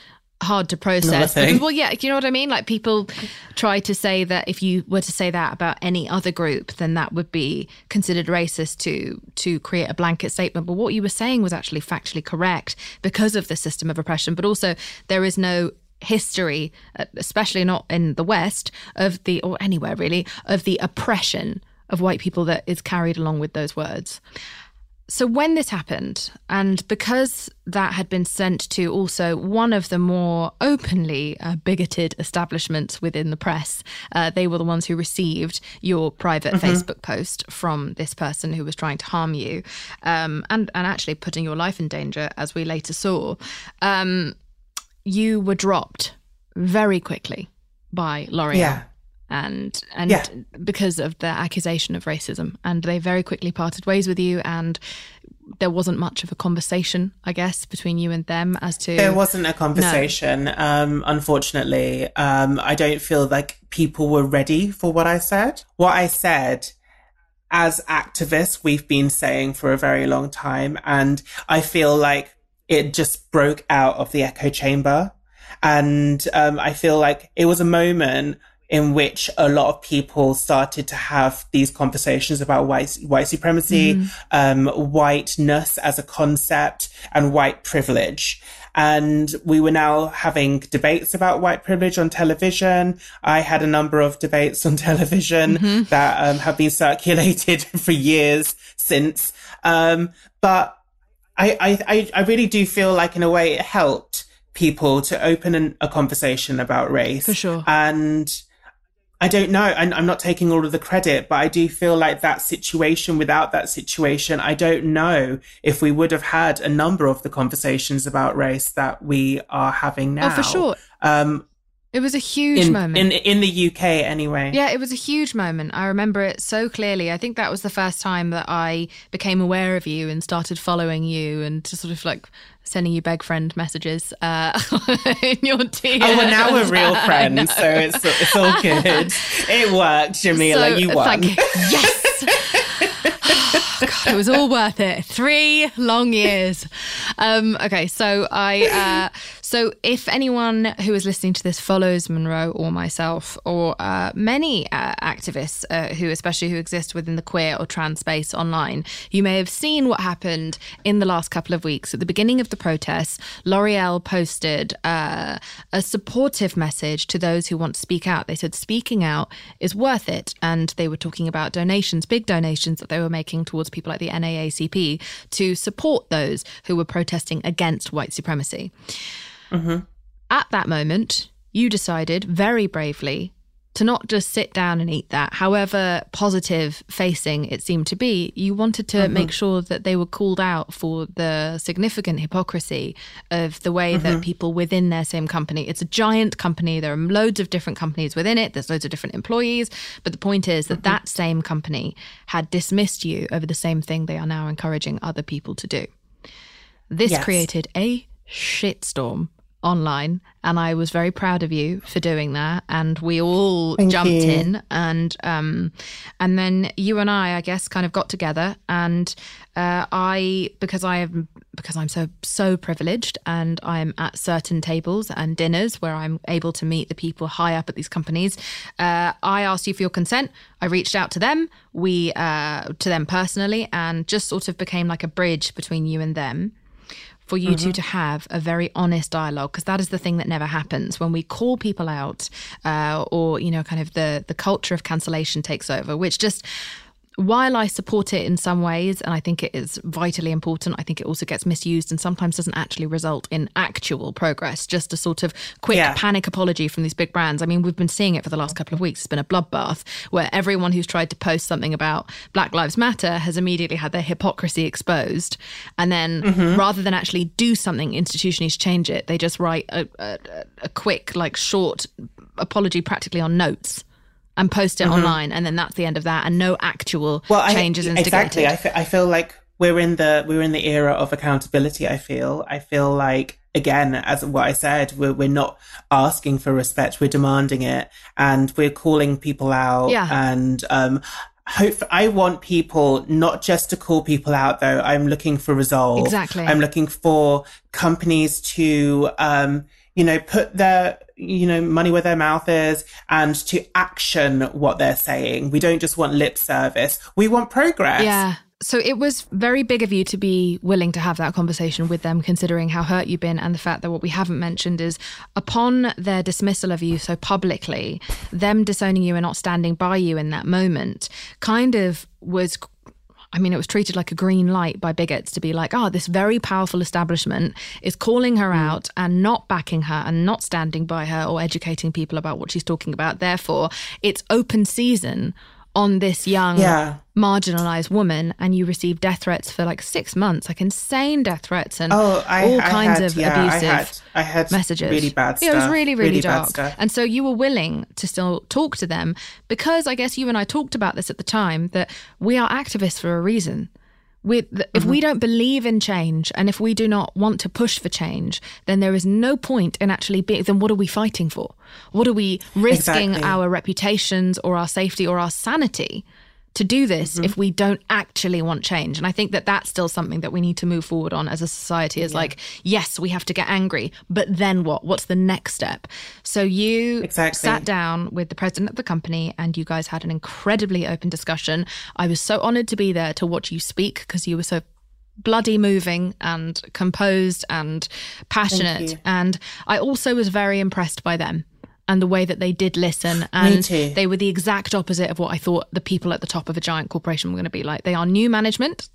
[0.44, 1.34] hard to process.
[1.34, 2.48] Because, well, yeah, you know what I mean?
[2.48, 3.08] Like people
[3.54, 6.94] try to say that if you were to say that about any other group, then
[6.94, 10.66] that would be considered racist to to create a blanket statement.
[10.66, 14.34] But what you were saying was actually factually correct because of the system of oppression.
[14.34, 14.74] But also
[15.08, 20.26] there is no history, uh, especially not in the West, of the or anywhere really,
[20.44, 24.20] of the oppression of white people that is carried along with those words.
[25.06, 29.98] So, when this happened, and because that had been sent to also one of the
[29.98, 35.60] more openly uh, bigoted establishments within the press, uh, they were the ones who received
[35.82, 36.66] your private mm-hmm.
[36.66, 39.62] Facebook post from this person who was trying to harm you
[40.04, 43.34] um, and, and actually putting your life in danger, as we later saw.
[43.82, 44.34] Um,
[45.04, 46.14] you were dropped
[46.56, 47.50] very quickly
[47.92, 48.56] by L'Oreal.
[48.56, 48.82] Yeah
[49.34, 50.24] and and yeah.
[50.62, 54.78] because of the accusation of racism and they very quickly parted ways with you and
[55.58, 59.12] there wasn't much of a conversation i guess between you and them as to there
[59.12, 60.54] wasn't a conversation no.
[60.56, 65.92] um unfortunately um i don't feel like people were ready for what i said what
[65.92, 66.70] i said
[67.50, 72.32] as activists we've been saying for a very long time and i feel like
[72.68, 75.10] it just broke out of the echo chamber
[75.60, 78.38] and um, i feel like it was a moment
[78.68, 83.94] in which a lot of people started to have these conversations about white white supremacy,
[83.94, 84.10] mm.
[84.30, 88.42] um, whiteness as a concept, and white privilege.
[88.74, 92.98] And we were now having debates about white privilege on television.
[93.22, 95.82] I had a number of debates on television mm-hmm.
[95.84, 99.32] that um, have been circulated for years since.
[99.62, 100.76] Um, but
[101.36, 105.54] I, I, I really do feel like in a way it helped people to open
[105.54, 107.26] an, a conversation about race.
[107.26, 107.64] For sure.
[107.66, 108.32] And
[109.24, 109.64] I don't know.
[109.64, 113.16] And I'm not taking all of the credit, but I do feel like that situation,
[113.16, 117.30] without that situation, I don't know if we would have had a number of the
[117.30, 120.26] conversations about race that we are having now.
[120.26, 120.76] Oh, for sure.
[121.00, 121.46] Um,
[121.94, 122.98] it was a huge in, moment.
[122.98, 124.50] In, in the UK, anyway.
[124.52, 125.70] Yeah, it was a huge moment.
[125.72, 127.10] I remember it so clearly.
[127.10, 130.58] I think that was the first time that I became aware of you and started
[130.58, 132.28] following you and to sort of like
[132.64, 134.58] sending you beg friend messages uh,
[135.22, 136.00] in your DM.
[136.02, 139.12] Oh, well, now we're real friends, so it's, it's all good.
[139.48, 140.70] it worked, Jameela.
[140.72, 141.22] So, you won.
[141.22, 141.30] You.
[141.30, 142.24] Yes.
[143.80, 145.04] God, it was all worth it.
[145.04, 146.66] Three long years.
[147.18, 152.52] Um, okay, so I, uh, so if anyone who is listening to this follows Munroe
[152.52, 157.54] or myself or uh, many uh, activists uh, who, especially who exist within the queer
[157.60, 161.62] or trans space online, you may have seen what happened in the last couple of
[161.62, 161.92] weeks.
[161.92, 165.36] At the beginning of the protests, L'Oreal posted uh,
[165.74, 168.26] a supportive message to those who want to speak out.
[168.26, 169.30] They said speaking out
[169.60, 173.44] is worth it, and they were talking about donations, big donations that they were making
[173.44, 178.72] towards people like the NAACP to support those who were protesting against white supremacy.
[179.54, 179.78] Mm-hmm.
[180.30, 183.32] At that moment, you decided very bravely
[183.74, 188.32] to not just sit down and eat that, however positive facing it seemed to be,
[188.36, 189.12] you wanted to mm-hmm.
[189.12, 192.94] make sure that they were called out for the significant hypocrisy
[193.32, 194.04] of the way mm-hmm.
[194.04, 197.76] that people within their same company, it's a giant company, there are loads of different
[197.76, 199.70] companies within it, there's loads of different employees.
[200.04, 200.82] But the point is that mm-hmm.
[200.82, 201.96] that same company
[202.26, 205.86] had dismissed you over the same thing they are now encouraging other people to do.
[206.88, 207.24] This yes.
[207.24, 209.28] created a shitstorm
[209.64, 213.90] online and I was very proud of you for doing that and we all Thank
[213.90, 214.30] jumped you.
[214.30, 215.72] in and um
[216.20, 219.12] and then you and I I guess kind of got together and
[219.56, 225.10] uh, I because I am because I'm so so privileged and I'm at certain tables
[225.10, 228.36] and dinners where I'm able to meet the people high up at these companies
[228.78, 230.30] uh, I asked you for your consent.
[230.60, 231.48] I reached out to them.
[231.72, 236.00] We uh, to them personally and just sort of became like a bridge between you
[236.00, 236.52] and them
[237.26, 237.66] for you mm-hmm.
[237.66, 241.00] two to have a very honest dialogue because that is the thing that never happens
[241.00, 242.28] when we call people out
[242.64, 246.44] uh, or you know kind of the the culture of cancellation takes over which just
[247.16, 250.82] while I support it in some ways, and I think it is vitally important, I
[250.82, 254.96] think it also gets misused and sometimes doesn't actually result in actual progress, just a
[254.96, 255.94] sort of quick yeah.
[255.96, 257.40] panic apology from these big brands.
[257.40, 259.00] I mean, we've been seeing it for the last couple of weeks.
[259.00, 263.18] It's been a bloodbath where everyone who's tried to post something about Black Lives Matter
[263.18, 265.36] has immediately had their hypocrisy exposed.
[265.78, 266.58] And then mm-hmm.
[266.58, 270.18] rather than actually do something institutionally to change it, they just write a, a,
[270.62, 271.86] a quick, like short
[272.38, 273.84] apology practically on notes
[274.36, 274.94] and post it mm-hmm.
[274.94, 278.06] online, and then that's the end of that, and no actual well, changes I, instigated.
[278.06, 281.86] Exactly, I, f- I feel like we're in the we're in the era of accountability.
[281.86, 285.58] I feel I feel like again, as what I said, we're we're not
[285.90, 290.08] asking for respect, we're demanding it, and we're calling people out, yeah.
[290.10, 291.00] and um,
[291.46, 294.80] hope I want people not just to call people out though.
[294.80, 296.00] I'm looking for resolve.
[296.00, 296.44] Exactly.
[296.44, 302.16] I'm looking for companies to um, you know, put their you know, money where their
[302.16, 305.50] mouth is and to action what they're saying.
[305.50, 306.98] We don't just want lip service.
[307.16, 308.02] We want progress.
[308.02, 308.36] Yeah.
[308.62, 312.02] So it was very big of you to be willing to have that conversation with
[312.02, 314.98] them, considering how hurt you've been and the fact that what we haven't mentioned is
[315.36, 318.00] upon their dismissal of you so publicly,
[318.32, 321.10] them disowning you and not standing by you in that moment
[321.40, 322.56] kind of was
[323.34, 325.90] I mean, it was treated like a green light by bigots to be like, oh,
[325.90, 328.56] this very powerful establishment is calling her mm.
[328.56, 332.52] out and not backing her and not standing by her or educating people about what
[332.52, 333.18] she's talking about.
[333.18, 333.70] Therefore,
[334.02, 335.34] it's open season
[335.74, 336.96] on this young yeah.
[337.16, 341.80] marginalized woman and you receive death threats for like six months like insane death threats
[341.80, 344.90] and oh, I, all I kinds had, of yeah, abusive I had, I had messages
[344.90, 345.46] really bad stuff.
[345.46, 348.76] Yeah, it was really really, really dark and so you were willing to still talk
[348.78, 349.16] to them
[349.48, 352.48] because i guess you and i talked about this at the time that we are
[352.50, 353.68] activists for a reason
[354.24, 354.88] we, if mm-hmm.
[354.88, 358.40] we don't believe in change and if we do not want to push for change,
[358.64, 360.42] then there is no point in actually being.
[360.42, 361.54] Then what are we fighting for?
[361.92, 363.22] What are we risking exactly.
[363.22, 366.04] our reputations or our safety or our sanity
[366.54, 367.24] to do this mm-hmm.
[367.24, 368.96] if we don't actually want change.
[368.98, 371.42] And I think that that's still something that we need to move forward on as
[371.42, 372.18] a society is yeah.
[372.18, 374.84] like, yes, we have to get angry, but then what?
[374.84, 375.88] What's the next step?
[376.22, 377.38] So you exactly.
[377.38, 381.10] sat down with the president of the company and you guys had an incredibly open
[381.10, 381.66] discussion.
[381.96, 384.60] I was so honored to be there to watch you speak because you were so
[385.16, 387.86] bloody moving and composed and
[388.28, 388.98] passionate.
[389.04, 391.44] And I also was very impressed by them
[391.88, 393.28] and the way that they did listen.
[393.32, 396.48] And they were the exact opposite of what I thought the people at the top
[396.48, 397.82] of a giant corporation were going to be like.
[397.82, 398.88] They are new management,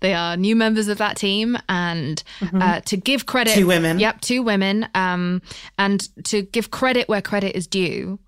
[0.00, 1.58] they are new members of that team.
[1.68, 2.62] And mm-hmm.
[2.62, 3.54] uh, to give credit.
[3.54, 3.98] Two women.
[3.98, 4.88] Yep, two women.
[4.94, 5.42] Um,
[5.78, 8.18] and to give credit where credit is due.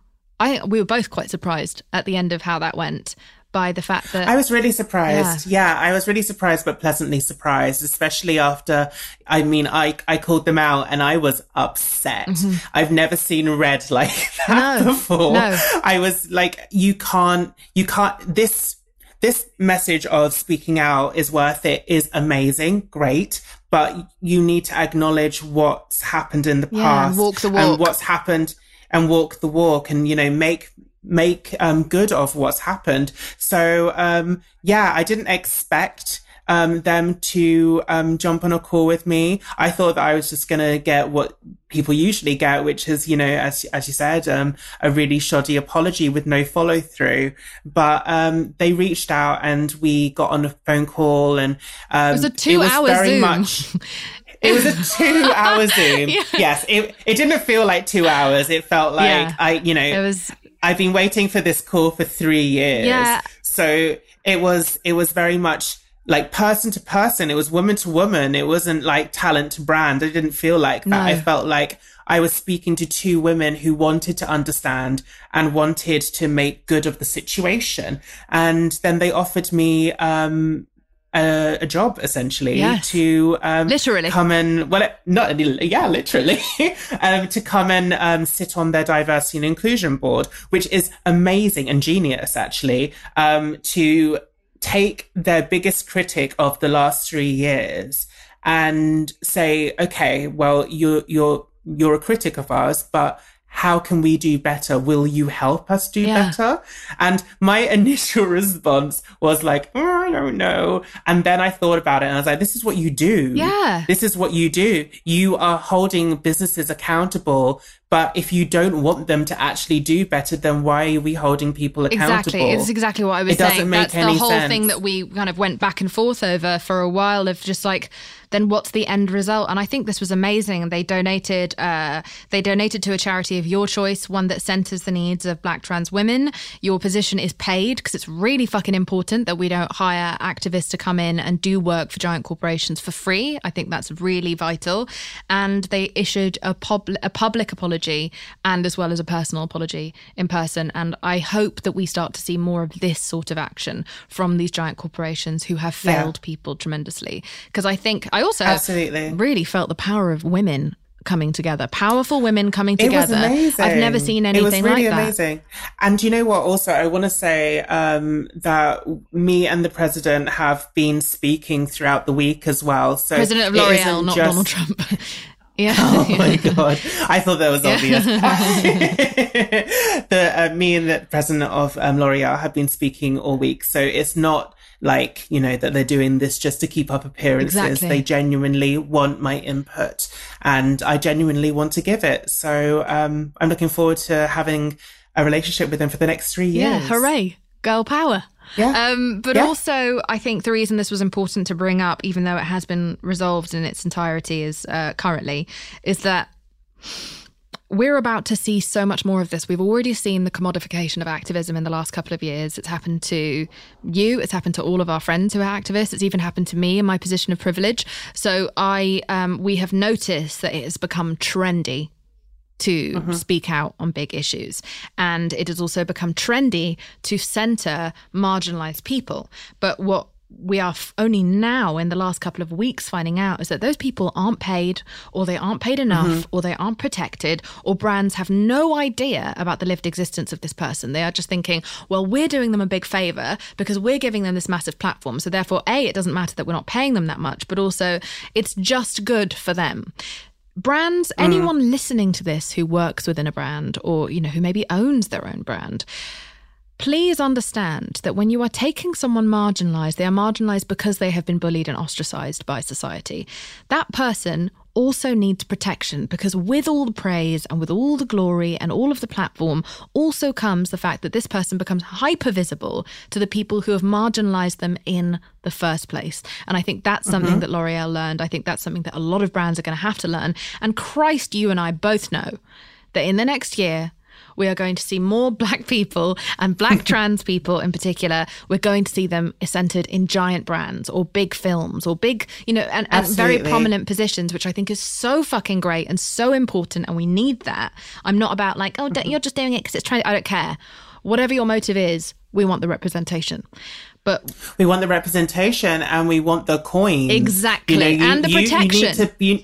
[0.40, 3.16] I we were both quite surprised at the end of how that went
[3.53, 5.46] by the fact that I was really surprised.
[5.46, 5.74] Yeah.
[5.74, 8.90] yeah, I was really surprised, but pleasantly surprised, especially after,
[9.26, 12.28] I mean, I, I called them out and I was upset.
[12.28, 12.66] Mm-hmm.
[12.74, 15.32] I've never seen red like that no, before.
[15.32, 15.59] No.
[15.82, 18.76] I was like, you can't, you can't, this,
[19.20, 23.40] this message of speaking out is worth it is amazing, great,
[23.70, 27.61] but you need to acknowledge what's happened in the yeah, past walk the walk.
[27.61, 28.55] and what's happened
[28.90, 30.70] and walk the walk and, you know, make
[31.03, 33.12] make um, good of what's happened.
[33.38, 36.20] So um, yeah, I didn't expect
[36.51, 39.40] um, them to um, jump on a call with me.
[39.59, 41.36] I thought that I was just going to get what
[41.68, 45.57] people usually get, which is, you know, as, as you said, um, a really shoddy
[45.57, 47.32] apology with no follow through.
[47.66, 51.59] But, um, they reached out and we got on a phone call and,
[51.90, 53.20] um, it was a two hour very Zoom.
[53.20, 53.76] much,
[54.40, 56.09] it was a two hour Zoom.
[56.09, 56.22] Yeah.
[56.32, 56.64] Yes.
[56.66, 58.49] It, it didn't feel like two hours.
[58.49, 59.34] It felt like Yeah.
[59.38, 60.30] I, you know, It was
[60.62, 62.86] I've been waiting for this call for three years.
[62.86, 63.20] Yeah.
[63.42, 67.30] So it was, it was very much like person to person.
[67.30, 68.34] It was woman to woman.
[68.34, 70.02] It wasn't like talent to brand.
[70.02, 70.90] I didn't feel like that.
[70.90, 71.00] No.
[71.00, 75.02] I felt like I was speaking to two women who wanted to understand
[75.32, 78.00] and wanted to make good of the situation.
[78.30, 80.66] And then they offered me, um,
[81.14, 82.88] a, a job essentially Yes.
[82.90, 84.11] to um, Literally.
[84.11, 86.38] come and well not yeah literally
[87.00, 91.68] um, to come and um, sit on their diversity and inclusion board which is amazing
[91.70, 94.18] and genius actually um, to
[94.61, 98.06] take their biggest critic of the last three years
[98.44, 104.16] and say okay well you're you're you're a critic of ours but how can we
[104.16, 104.78] do better?
[104.78, 106.26] Will you help us do Yeah.
[106.28, 106.62] better?
[107.01, 110.82] And my initial response was like, "Oh, I don't know.
[111.07, 113.32] And then I thought about it and I was like, this is what you do.
[113.34, 113.84] Yeah.
[113.88, 114.88] This is what you do.
[115.05, 117.61] You are holding businesses accountable.
[117.91, 121.55] But if you don't want them to actually do better, then why are we holding
[121.55, 122.18] people accountable?
[122.18, 122.51] Exactly.
[122.51, 123.47] It's exactly what I was saying.
[123.47, 123.70] It doesn't saying.
[123.70, 124.53] make That's the whole sense.
[124.53, 127.64] thing that we kind of went back and forth over for a while of just
[127.64, 127.89] like,
[128.30, 129.49] then what's the end result?
[129.49, 130.62] And I think this was amazing.
[130.62, 134.82] And they donated, uh, they donated to a charity of your choice, one that centers
[134.82, 136.30] the needs of black trans women.
[136.61, 140.76] Your position is paid because it's really fucking important that we don't hire activists to
[140.76, 143.39] come in and do work for giant corporations for free.
[143.45, 144.91] I think that's really vital.
[145.30, 147.77] And they issued a, pub- a public apology
[148.44, 150.70] and as well as a personal apology in person.
[150.74, 154.36] And I hope that we start to see more of this sort of action from
[154.36, 156.02] these giant corporations who have Yeah.
[156.02, 157.22] failed people tremendously.
[157.46, 159.12] Because I think I also Absolutely.
[159.12, 163.14] really felt the power of women coming together, powerful women coming together.
[163.14, 163.64] It was amazing.
[163.64, 165.02] I've never seen anything It was really like that.
[165.04, 165.40] amazing.
[165.80, 166.40] And you know what?
[166.42, 172.04] Also, I want to say um, that me and the president have been speaking throughout
[172.04, 172.98] the week as well.
[172.98, 174.82] So President of L'Oreal, not just- Donald Trump.
[175.59, 175.74] yeah.
[175.78, 176.78] Oh my god!
[177.09, 178.04] I thought that was obvious.
[180.09, 183.80] the uh, me and the president of um, L'Oreal have been speaking all week, so
[183.80, 187.56] it's not like you know that they're doing this just to keep up appearances.
[187.56, 187.88] Exactly.
[187.88, 190.09] They genuinely want my input,
[190.42, 192.30] and I genuinely want to give it.
[192.30, 194.78] So um, I'm looking forward to having
[195.16, 196.82] a relationship with them for the next three years.
[196.82, 197.36] Yeah, hooray.
[197.62, 198.24] Girl power.
[198.56, 198.88] Yeah.
[198.88, 199.44] Um, but Yeah.
[199.44, 202.64] also, I think the reason this was important to bring up, even though it has
[202.64, 205.46] been resolved in its entirety is uh, currently,
[205.82, 206.28] is that
[207.70, 209.46] we're about to see so much more of this.
[209.46, 212.56] We've already seen the commodification of activism in the last couple of years.
[212.56, 213.46] It's happened to
[213.84, 214.20] you.
[214.20, 215.92] It's happened to all of our friends who are activists.
[215.92, 217.84] It's even happened to me in my position of privilege.
[218.14, 221.90] So I, um, we have noticed that it has become trendy
[222.59, 223.12] to mm-hmm.
[223.12, 224.62] speak out on big issues.
[224.96, 229.30] And it has also become trendy to center marginalized people.
[229.61, 230.09] But what
[230.42, 233.76] we are only now in the last couple of weeks finding out is that those
[233.76, 234.82] people aren't paid
[235.12, 236.28] or they aren't paid enough mm-hmm.
[236.30, 240.52] or they aren't protected or brands have no idea about the lived existence of this
[240.52, 240.92] person.
[240.92, 244.34] They are just thinking well we're doing them a big favor because we're giving them
[244.34, 245.18] this massive platform.
[245.18, 247.98] So therefore a it doesn't matter that we're not paying them that much but also
[248.34, 249.92] it's just good for them
[250.59, 251.24] brands mm.
[251.24, 255.09] anyone listening to this who works within a brand or you know who maybe owns
[255.09, 255.84] their own brand
[256.78, 261.26] please understand that when you are taking someone marginalized they are marginalized because they have
[261.26, 263.26] been bullied and ostracized by society.
[263.68, 268.56] That person also needs protection because with all the praise and with all the glory
[268.58, 272.86] and all of the platform also comes the fact that this person becomes hyper visible
[273.10, 276.22] to the people who have marginalized them in the first place.
[276.46, 277.40] And I think that's something mm-hmm.
[277.40, 278.22] that L'Oreal learned.
[278.22, 280.36] I think that's something that a lot of brands are going to have to learn.
[280.60, 282.38] And Christ, you and I both know
[282.92, 283.90] that in the next year,
[284.39, 288.26] we are going to see more black people and black trans people in particular.
[288.49, 292.55] We're going to see them centered in giant brands or big films or big, you
[292.55, 296.32] know, and, and very prominent positions, which I think is so fucking great and so
[296.32, 296.86] important.
[296.86, 297.73] And we need that.
[298.05, 299.10] I'm not about like, oh, don't, mm-hmm.
[299.10, 300.02] you're just doing it because it's trying.
[300.05, 300.56] I don't care.
[301.02, 303.44] Whatever your motive is, we want the representation.
[304.05, 307.98] But We want the representation and we want the coin Exactly.
[307.98, 309.09] And the You need protection.
[309.09, 309.40] to, you,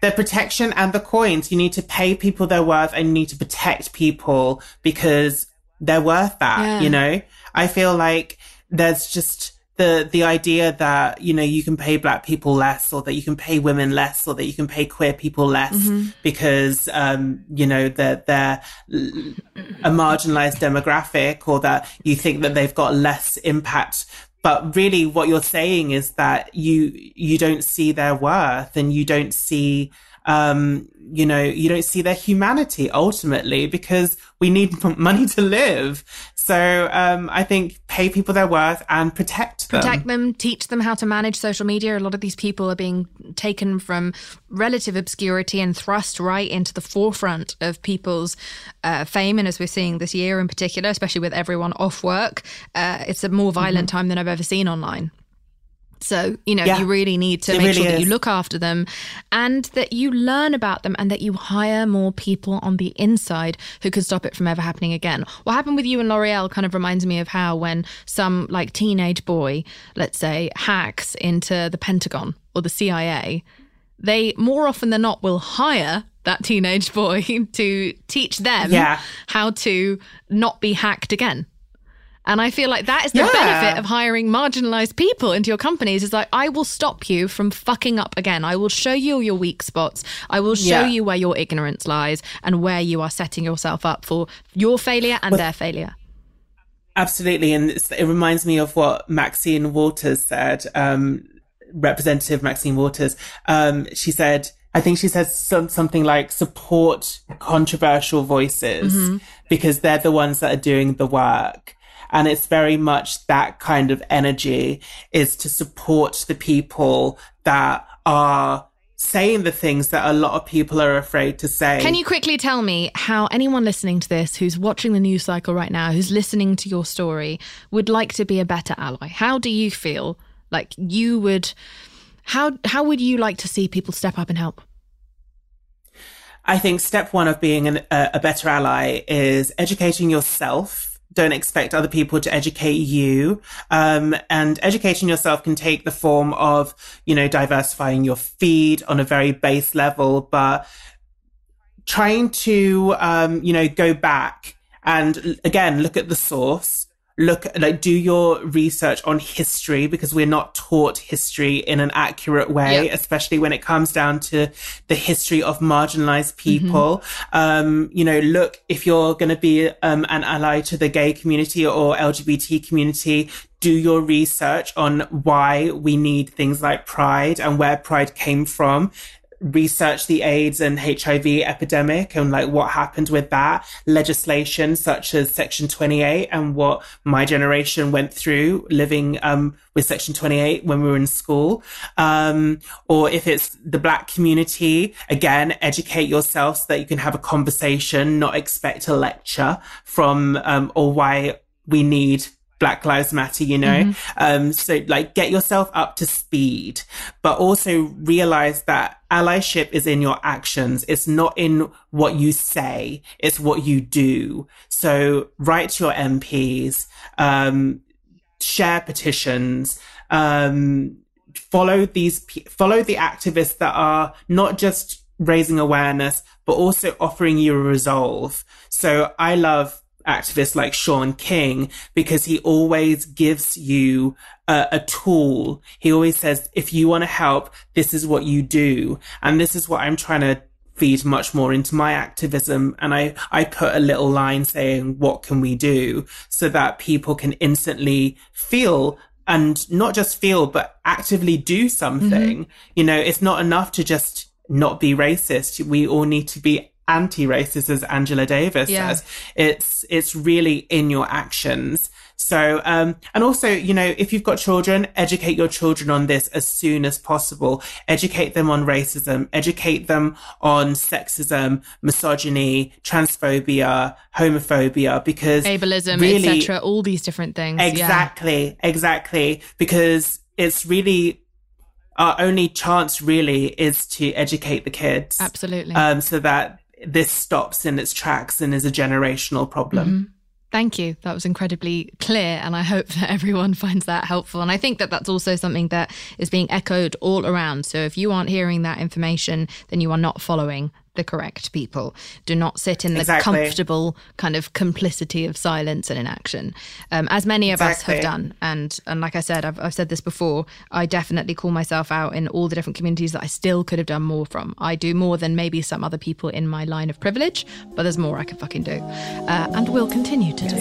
[0.00, 1.50] the protection and the coins.
[1.50, 5.46] You need to pay people their worth and you need to protect people because
[5.80, 6.80] they're worth that, Yeah.
[6.80, 7.20] you know?
[7.54, 8.38] I feel like
[8.70, 13.02] there's just the, the idea that, you know, you can pay black people less or
[13.02, 16.08] that you can pay women less or that you can pay queer people less Mm-hmm.
[16.22, 22.74] because, um, you know, they're, they're a marginalized demographic or that you think that they've
[22.74, 24.06] got less impact
[24.46, 29.04] but really what you're saying is that you you don't see their worth and you
[29.04, 29.90] don't see
[30.26, 36.04] um, you know, you don't see their humanity ultimately because we need money to live.
[36.34, 39.80] So um, I think pay people their worth and protect them.
[39.80, 41.96] Protect them, teach them how to manage social media.
[41.96, 44.12] A lot of these people are being taken from
[44.48, 48.36] relative obscurity and thrust right into the forefront of people's
[48.82, 49.38] uh, fame.
[49.38, 52.42] And as we're seeing this year in particular, especially with everyone off work,
[52.74, 53.96] uh, it's a more violent mm-hmm.
[53.96, 55.12] time than I've ever seen online.
[56.00, 57.92] So, you know, yeah, you really need to make really sure is.
[57.92, 58.86] that you look after them
[59.32, 63.58] and that you learn about them and that you hire more people on the inside
[63.82, 65.24] who can stop it from ever happening again.
[65.44, 68.72] What happened with you and L'Oreal kind of reminds me of how when some like
[68.72, 69.64] teenage boy,
[69.94, 73.42] let's say, hacks into the Pentagon or the CIA,
[73.98, 79.00] they more often than not will hire that teenage boy to teach them yeah.
[79.28, 79.98] how to
[80.28, 81.46] not be hacked again.
[82.26, 83.32] And I feel like that is the yeah.
[83.32, 87.50] benefit of hiring marginalized people into your companies is like, I will stop you from
[87.50, 88.44] fucking up again.
[88.44, 90.02] I will show you your weak spots.
[90.28, 90.86] I will show yeah.
[90.86, 95.18] you where your ignorance lies and where you are setting yourself up for your failure
[95.22, 95.94] and well, their failure.
[96.96, 97.52] Absolutely.
[97.52, 101.28] And it reminds me of what Maxine Waters said, um,
[101.72, 103.16] Representative Maxine Waters.
[103.46, 109.18] Um, she said, I think she says some, something like support controversial voices mm-hmm.
[109.48, 111.75] because they're the ones that are doing the work.
[112.10, 114.80] And it's very much that kind of energy
[115.12, 118.66] is to support the people that are
[118.96, 121.78] saying the things that a lot of people are afraid to say.
[121.82, 125.54] Can you quickly tell me how anyone listening to this who's watching the news cycle
[125.54, 127.38] right now, who's listening to your story,
[127.70, 129.08] would like to be a better ally?
[129.08, 130.18] How do you feel
[130.50, 131.52] like you would
[132.22, 134.62] how how would you like to see people step up and help?
[136.44, 140.85] I think step one of being an, a, a better ally is educating yourself
[141.16, 143.42] don't expect other people to educate you.
[143.72, 146.74] Um, and educating yourself can take the form of,
[147.04, 150.68] you know, diversifying your feed on a very base level, but
[151.86, 156.85] trying to, um, you know, go back and again, look at the source
[157.18, 162.50] look like do your research on history because we're not taught history in an accurate
[162.50, 164.48] way especially when it comes down to
[164.88, 166.66] the history of marginalized mm-hmm.
[166.66, 167.36] people mm-hmm.
[167.36, 171.12] um, you know look if you're going to be um, an ally to the gay
[171.12, 173.30] community or lgbt community
[173.60, 178.92] do your research on why we need things like pride and where pride came from
[179.40, 185.30] research the AIDS and HIV epidemic and like what happened with that legislation such as
[185.30, 190.88] section 28 and what my generation went through living um, with section 28 when we
[190.88, 191.62] were in school.
[191.96, 197.14] Um, or if it's the black community again educate yourself so that you can have
[197.14, 202.26] a conversation not expect a lecture from um, or why we need
[202.58, 203.84] Black Lives Matter, you know?
[203.84, 204.12] Mm-hmm.
[204.16, 206.82] Um, so like get yourself up to speed,
[207.22, 210.84] but also realize that allyship is in your actions.
[210.88, 213.02] It's not in what you say.
[213.18, 214.46] It's what you do.
[214.68, 216.86] So write to your MPs,
[217.18, 217.82] um,
[218.40, 219.80] share petitions,
[220.10, 220.98] um,
[221.34, 227.54] follow these, follow the activists that are not just raising awareness, but also offering you
[227.54, 228.44] a resolve.
[228.68, 234.16] So I love activists like Shaun King because he always gives you
[234.48, 235.62] a, a, tool.
[235.78, 238.98] He always says, if you want to help, this is what you do.
[239.22, 240.42] And this is what I'm trying to
[240.74, 242.76] feed much more into my activism.
[242.78, 247.14] And I, I put a little line saying, what can we do so that people
[247.14, 252.44] can instantly feel and not just feel, but actively do something.
[252.44, 252.50] Mm-hmm.
[252.76, 255.64] You know, it's not enough to just not be racist.
[255.64, 258.88] We all need to be anti-racist as Angela Davis yeah.
[258.88, 259.04] says.
[259.34, 261.90] It's it's really in your actions.
[262.16, 266.28] So um and also, you know, if you've got children, educate your children on this
[266.28, 267.62] as soon as possible.
[267.88, 276.58] Educate them on racism, educate them on sexism, misogyny, transphobia, homophobia because ableism, really, etc.,
[276.58, 277.60] all these different things.
[277.60, 278.54] Exactly, yeah.
[278.62, 281.22] exactly because it's really
[281.98, 285.16] our only chance really is to educate the kids.
[285.20, 285.74] Absolutely.
[285.74, 289.88] Um, so that this stops in its tracks and is a generational problem.
[289.88, 290.12] Mm-hmm.
[290.52, 290.96] Thank you.
[291.02, 292.40] That was incredibly clear.
[292.42, 294.40] And I hope that everyone finds that helpful.
[294.40, 297.66] And I think that that's also something that is being echoed all around.
[297.66, 301.94] So if you aren't hearing that information, then you are not following the correct people.
[302.24, 303.32] Do not sit in the Exactly.
[303.38, 306.54] comfortable kind of complicity of silence and inaction,
[306.90, 308.34] um, as many of us have done.
[308.42, 310.46] And and like I said, I've, I've said this before.
[310.72, 313.86] I definitely call myself out in all the different communities that I still could have
[313.86, 314.54] done more from.
[314.58, 317.98] I do more than maybe some other people in my line of privilege, but there's
[317.98, 320.56] more I can fucking do, uh, and will continue to do.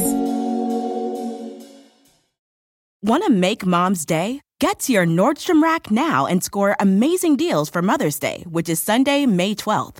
[3.03, 4.41] Want to make mom's day?
[4.59, 8.81] Get to your Nordstrom Rack now and score amazing deals for Mother's Day, which is
[8.81, 9.99] Sunday, May 12th.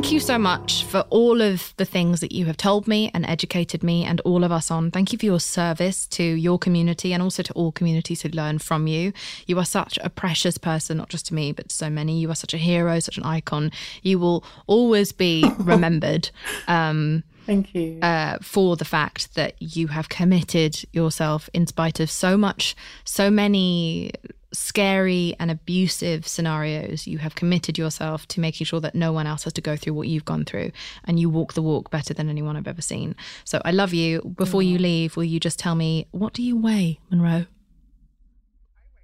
[0.00, 3.26] Thank you so much for all of the things that you have told me and
[3.26, 4.90] educated me and all of us on.
[4.90, 8.60] Thank you for your service to your community and also to all communities who learn
[8.60, 9.12] from you.
[9.46, 12.18] You are such a precious person, not just to me, but to so many.
[12.18, 13.72] You are such a hero, such an icon.
[14.00, 16.30] You will always be remembered.
[16.66, 17.98] Um, Thank you.
[18.00, 22.74] uh, for the fact that you have committed yourself in spite of so much,
[23.04, 24.12] so many
[24.52, 27.06] scary and abusive scenarios.
[27.06, 29.94] You have committed yourself to making sure that no one else has to go through
[29.94, 30.72] what you've gone through,
[31.04, 33.14] and you walk the walk better than anyone I've ever seen.
[33.44, 34.22] So I love you.
[34.36, 37.46] Before you leave, will you just tell me what do you weigh, Munroe?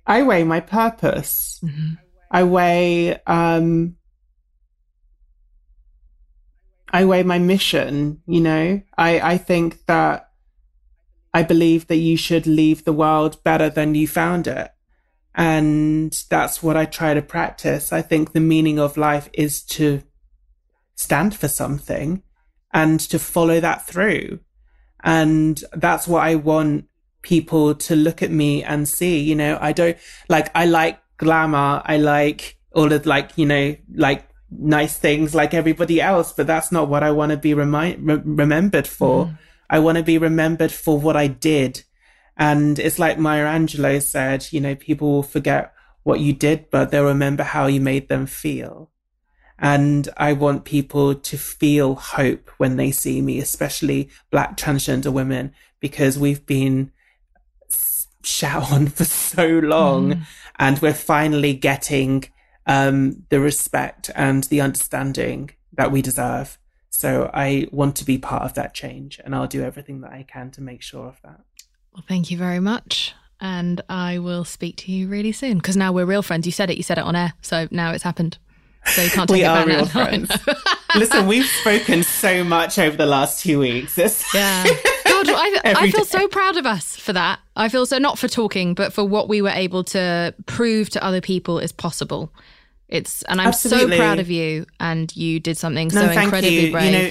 [0.07, 1.61] I weigh my purpose.
[2.31, 3.97] I weigh um
[6.93, 8.83] I weigh my mission, you know.
[8.97, 10.31] I I think that
[11.35, 14.71] I believe that you should leave the world better than you found it.
[15.37, 17.93] And that's what I try to practice.
[17.93, 20.03] I think the meaning of life is to
[20.95, 22.23] stand for something
[22.73, 24.41] and to follow that through.
[25.05, 26.87] And that's what I want
[27.21, 29.21] people to look at me and see.
[29.21, 29.99] You know, I don't
[30.29, 31.83] like, I like glamour.
[31.85, 36.73] I like all of like, you know, like nice things like everybody else, but that's
[36.73, 39.27] not what I want to be remind, re- remembered for.
[39.27, 39.39] Mm.
[39.69, 41.83] I want to be remembered for what I did.
[42.37, 45.73] And it's like Maya Angelou said, you know, people will forget
[46.03, 48.91] what you did, but they'll remember how you made them feel.
[49.59, 55.55] And I want people to feel hope when they see me, especially black transgender women,
[55.81, 56.93] because we've been
[58.23, 60.27] shat on for so long
[60.59, 62.25] and we're finally getting
[62.67, 66.59] um, the respect and the understanding that we deserve.
[66.91, 70.25] So I want to be part of that change and I'll do everything that I
[70.27, 71.41] can to make sure of that.
[71.97, 73.15] Well, thank you very much.
[73.41, 76.45] And I will speak to you really soon because now we're real friends.
[76.47, 77.33] You said it, you said it on air.
[77.43, 78.37] So now it's happened.
[78.85, 79.87] So you can't take We it are back real now.
[79.87, 80.31] friends.
[80.95, 83.97] Listen, we've spoken so much over the last two weeks.
[83.99, 84.65] It's- Yeah.
[85.07, 86.11] God, I, I feel day.
[86.19, 87.39] so proud of us for that.
[87.57, 91.03] I feel so, not for talking, but for what we were able to prove to
[91.03, 92.31] other people is possible.
[92.89, 93.93] It's, and I'm Absolutely.
[93.97, 94.67] so proud of you.
[94.79, 96.73] And you did something No, so incredibly you.
[96.73, 96.93] brave.
[96.93, 97.11] You know,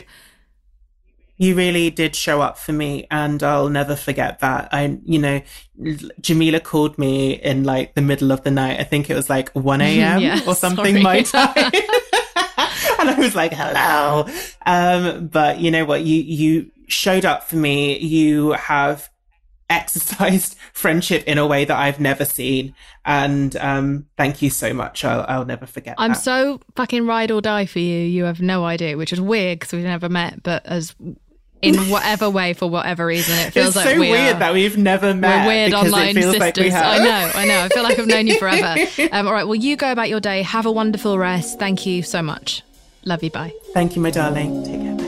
[1.37, 4.69] you really did show up for me, and I'll never forget that.
[4.71, 5.41] I, you know,
[5.79, 8.79] Jameela called me in like the middle of the night.
[8.79, 10.21] I think it was like one a.m.
[10.21, 11.03] Yeah, or something sorry.
[11.03, 11.51] my time.
[12.99, 14.27] and I was like, hello.
[14.65, 16.03] Um, but you know what?
[16.03, 17.99] You, you showed up for me.
[17.99, 19.09] You have
[19.69, 22.75] exercised friendship in a way that I've never seen.
[23.03, 25.03] And, um, thank you so much.
[25.03, 26.21] I'll, I'll never forget I'm that.
[26.21, 27.99] so fucking ride or die for you.
[27.99, 30.95] You have no idea, which is weird because we've never met, but as
[31.65, 34.53] in whatever way, for whatever reason, it feels it's like so we weird are, that
[34.53, 35.45] we've never met.
[35.45, 36.39] We're weird online sisters.
[36.39, 36.71] like we.
[36.71, 37.59] I know, I know.
[37.61, 38.75] I feel like I've known you forever.
[39.11, 40.41] Um, all right, well, you go about your day.
[40.41, 41.59] Have a wonderful rest.
[41.59, 42.63] Thank you so much.
[43.05, 43.29] Love you.
[43.29, 43.53] Bye.
[43.73, 44.63] Thank you, my darling.
[44.63, 45.04] Take care.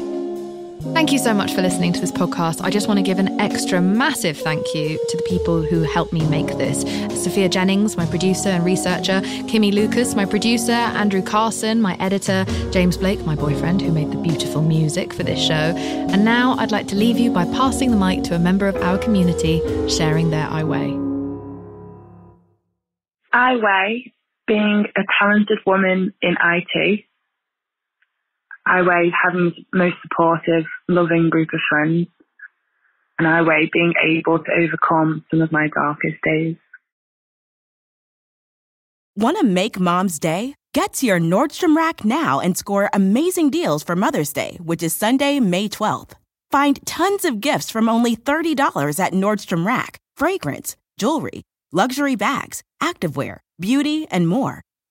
[0.93, 2.61] Thank you so much for listening to this podcast.
[2.61, 6.11] I just want to give an extra massive thank you to the people who helped
[6.11, 6.81] me make this
[7.23, 12.97] Sophia Jennings, my producer and researcher, Kimmy Lucas, my producer, Andrew Carson, my editor, James
[12.97, 15.53] Blake, my boyfriend, who made the beautiful music for this show.
[15.53, 18.75] And now I'd like to leave you by passing the mic to a member of
[18.77, 20.97] our community sharing their I Weigh.
[23.33, 24.13] I weigh
[24.47, 27.06] being a talented woman in IT.
[28.67, 32.07] I weigh having the most supportive, loving group of friends.
[33.17, 36.55] And I weigh being able to overcome some of my darkest days.
[39.15, 40.53] Want to make mom's day?
[40.73, 44.95] Get to your Nordstrom Rack now and score amazing deals for Mother's Day, which is
[44.95, 46.11] Sunday, May 12th.
[46.51, 51.41] Find tons of gifts from only $30 at Nordstrom Rack fragrance, jewelry,
[51.71, 54.61] luxury bags, activewear, beauty, and more.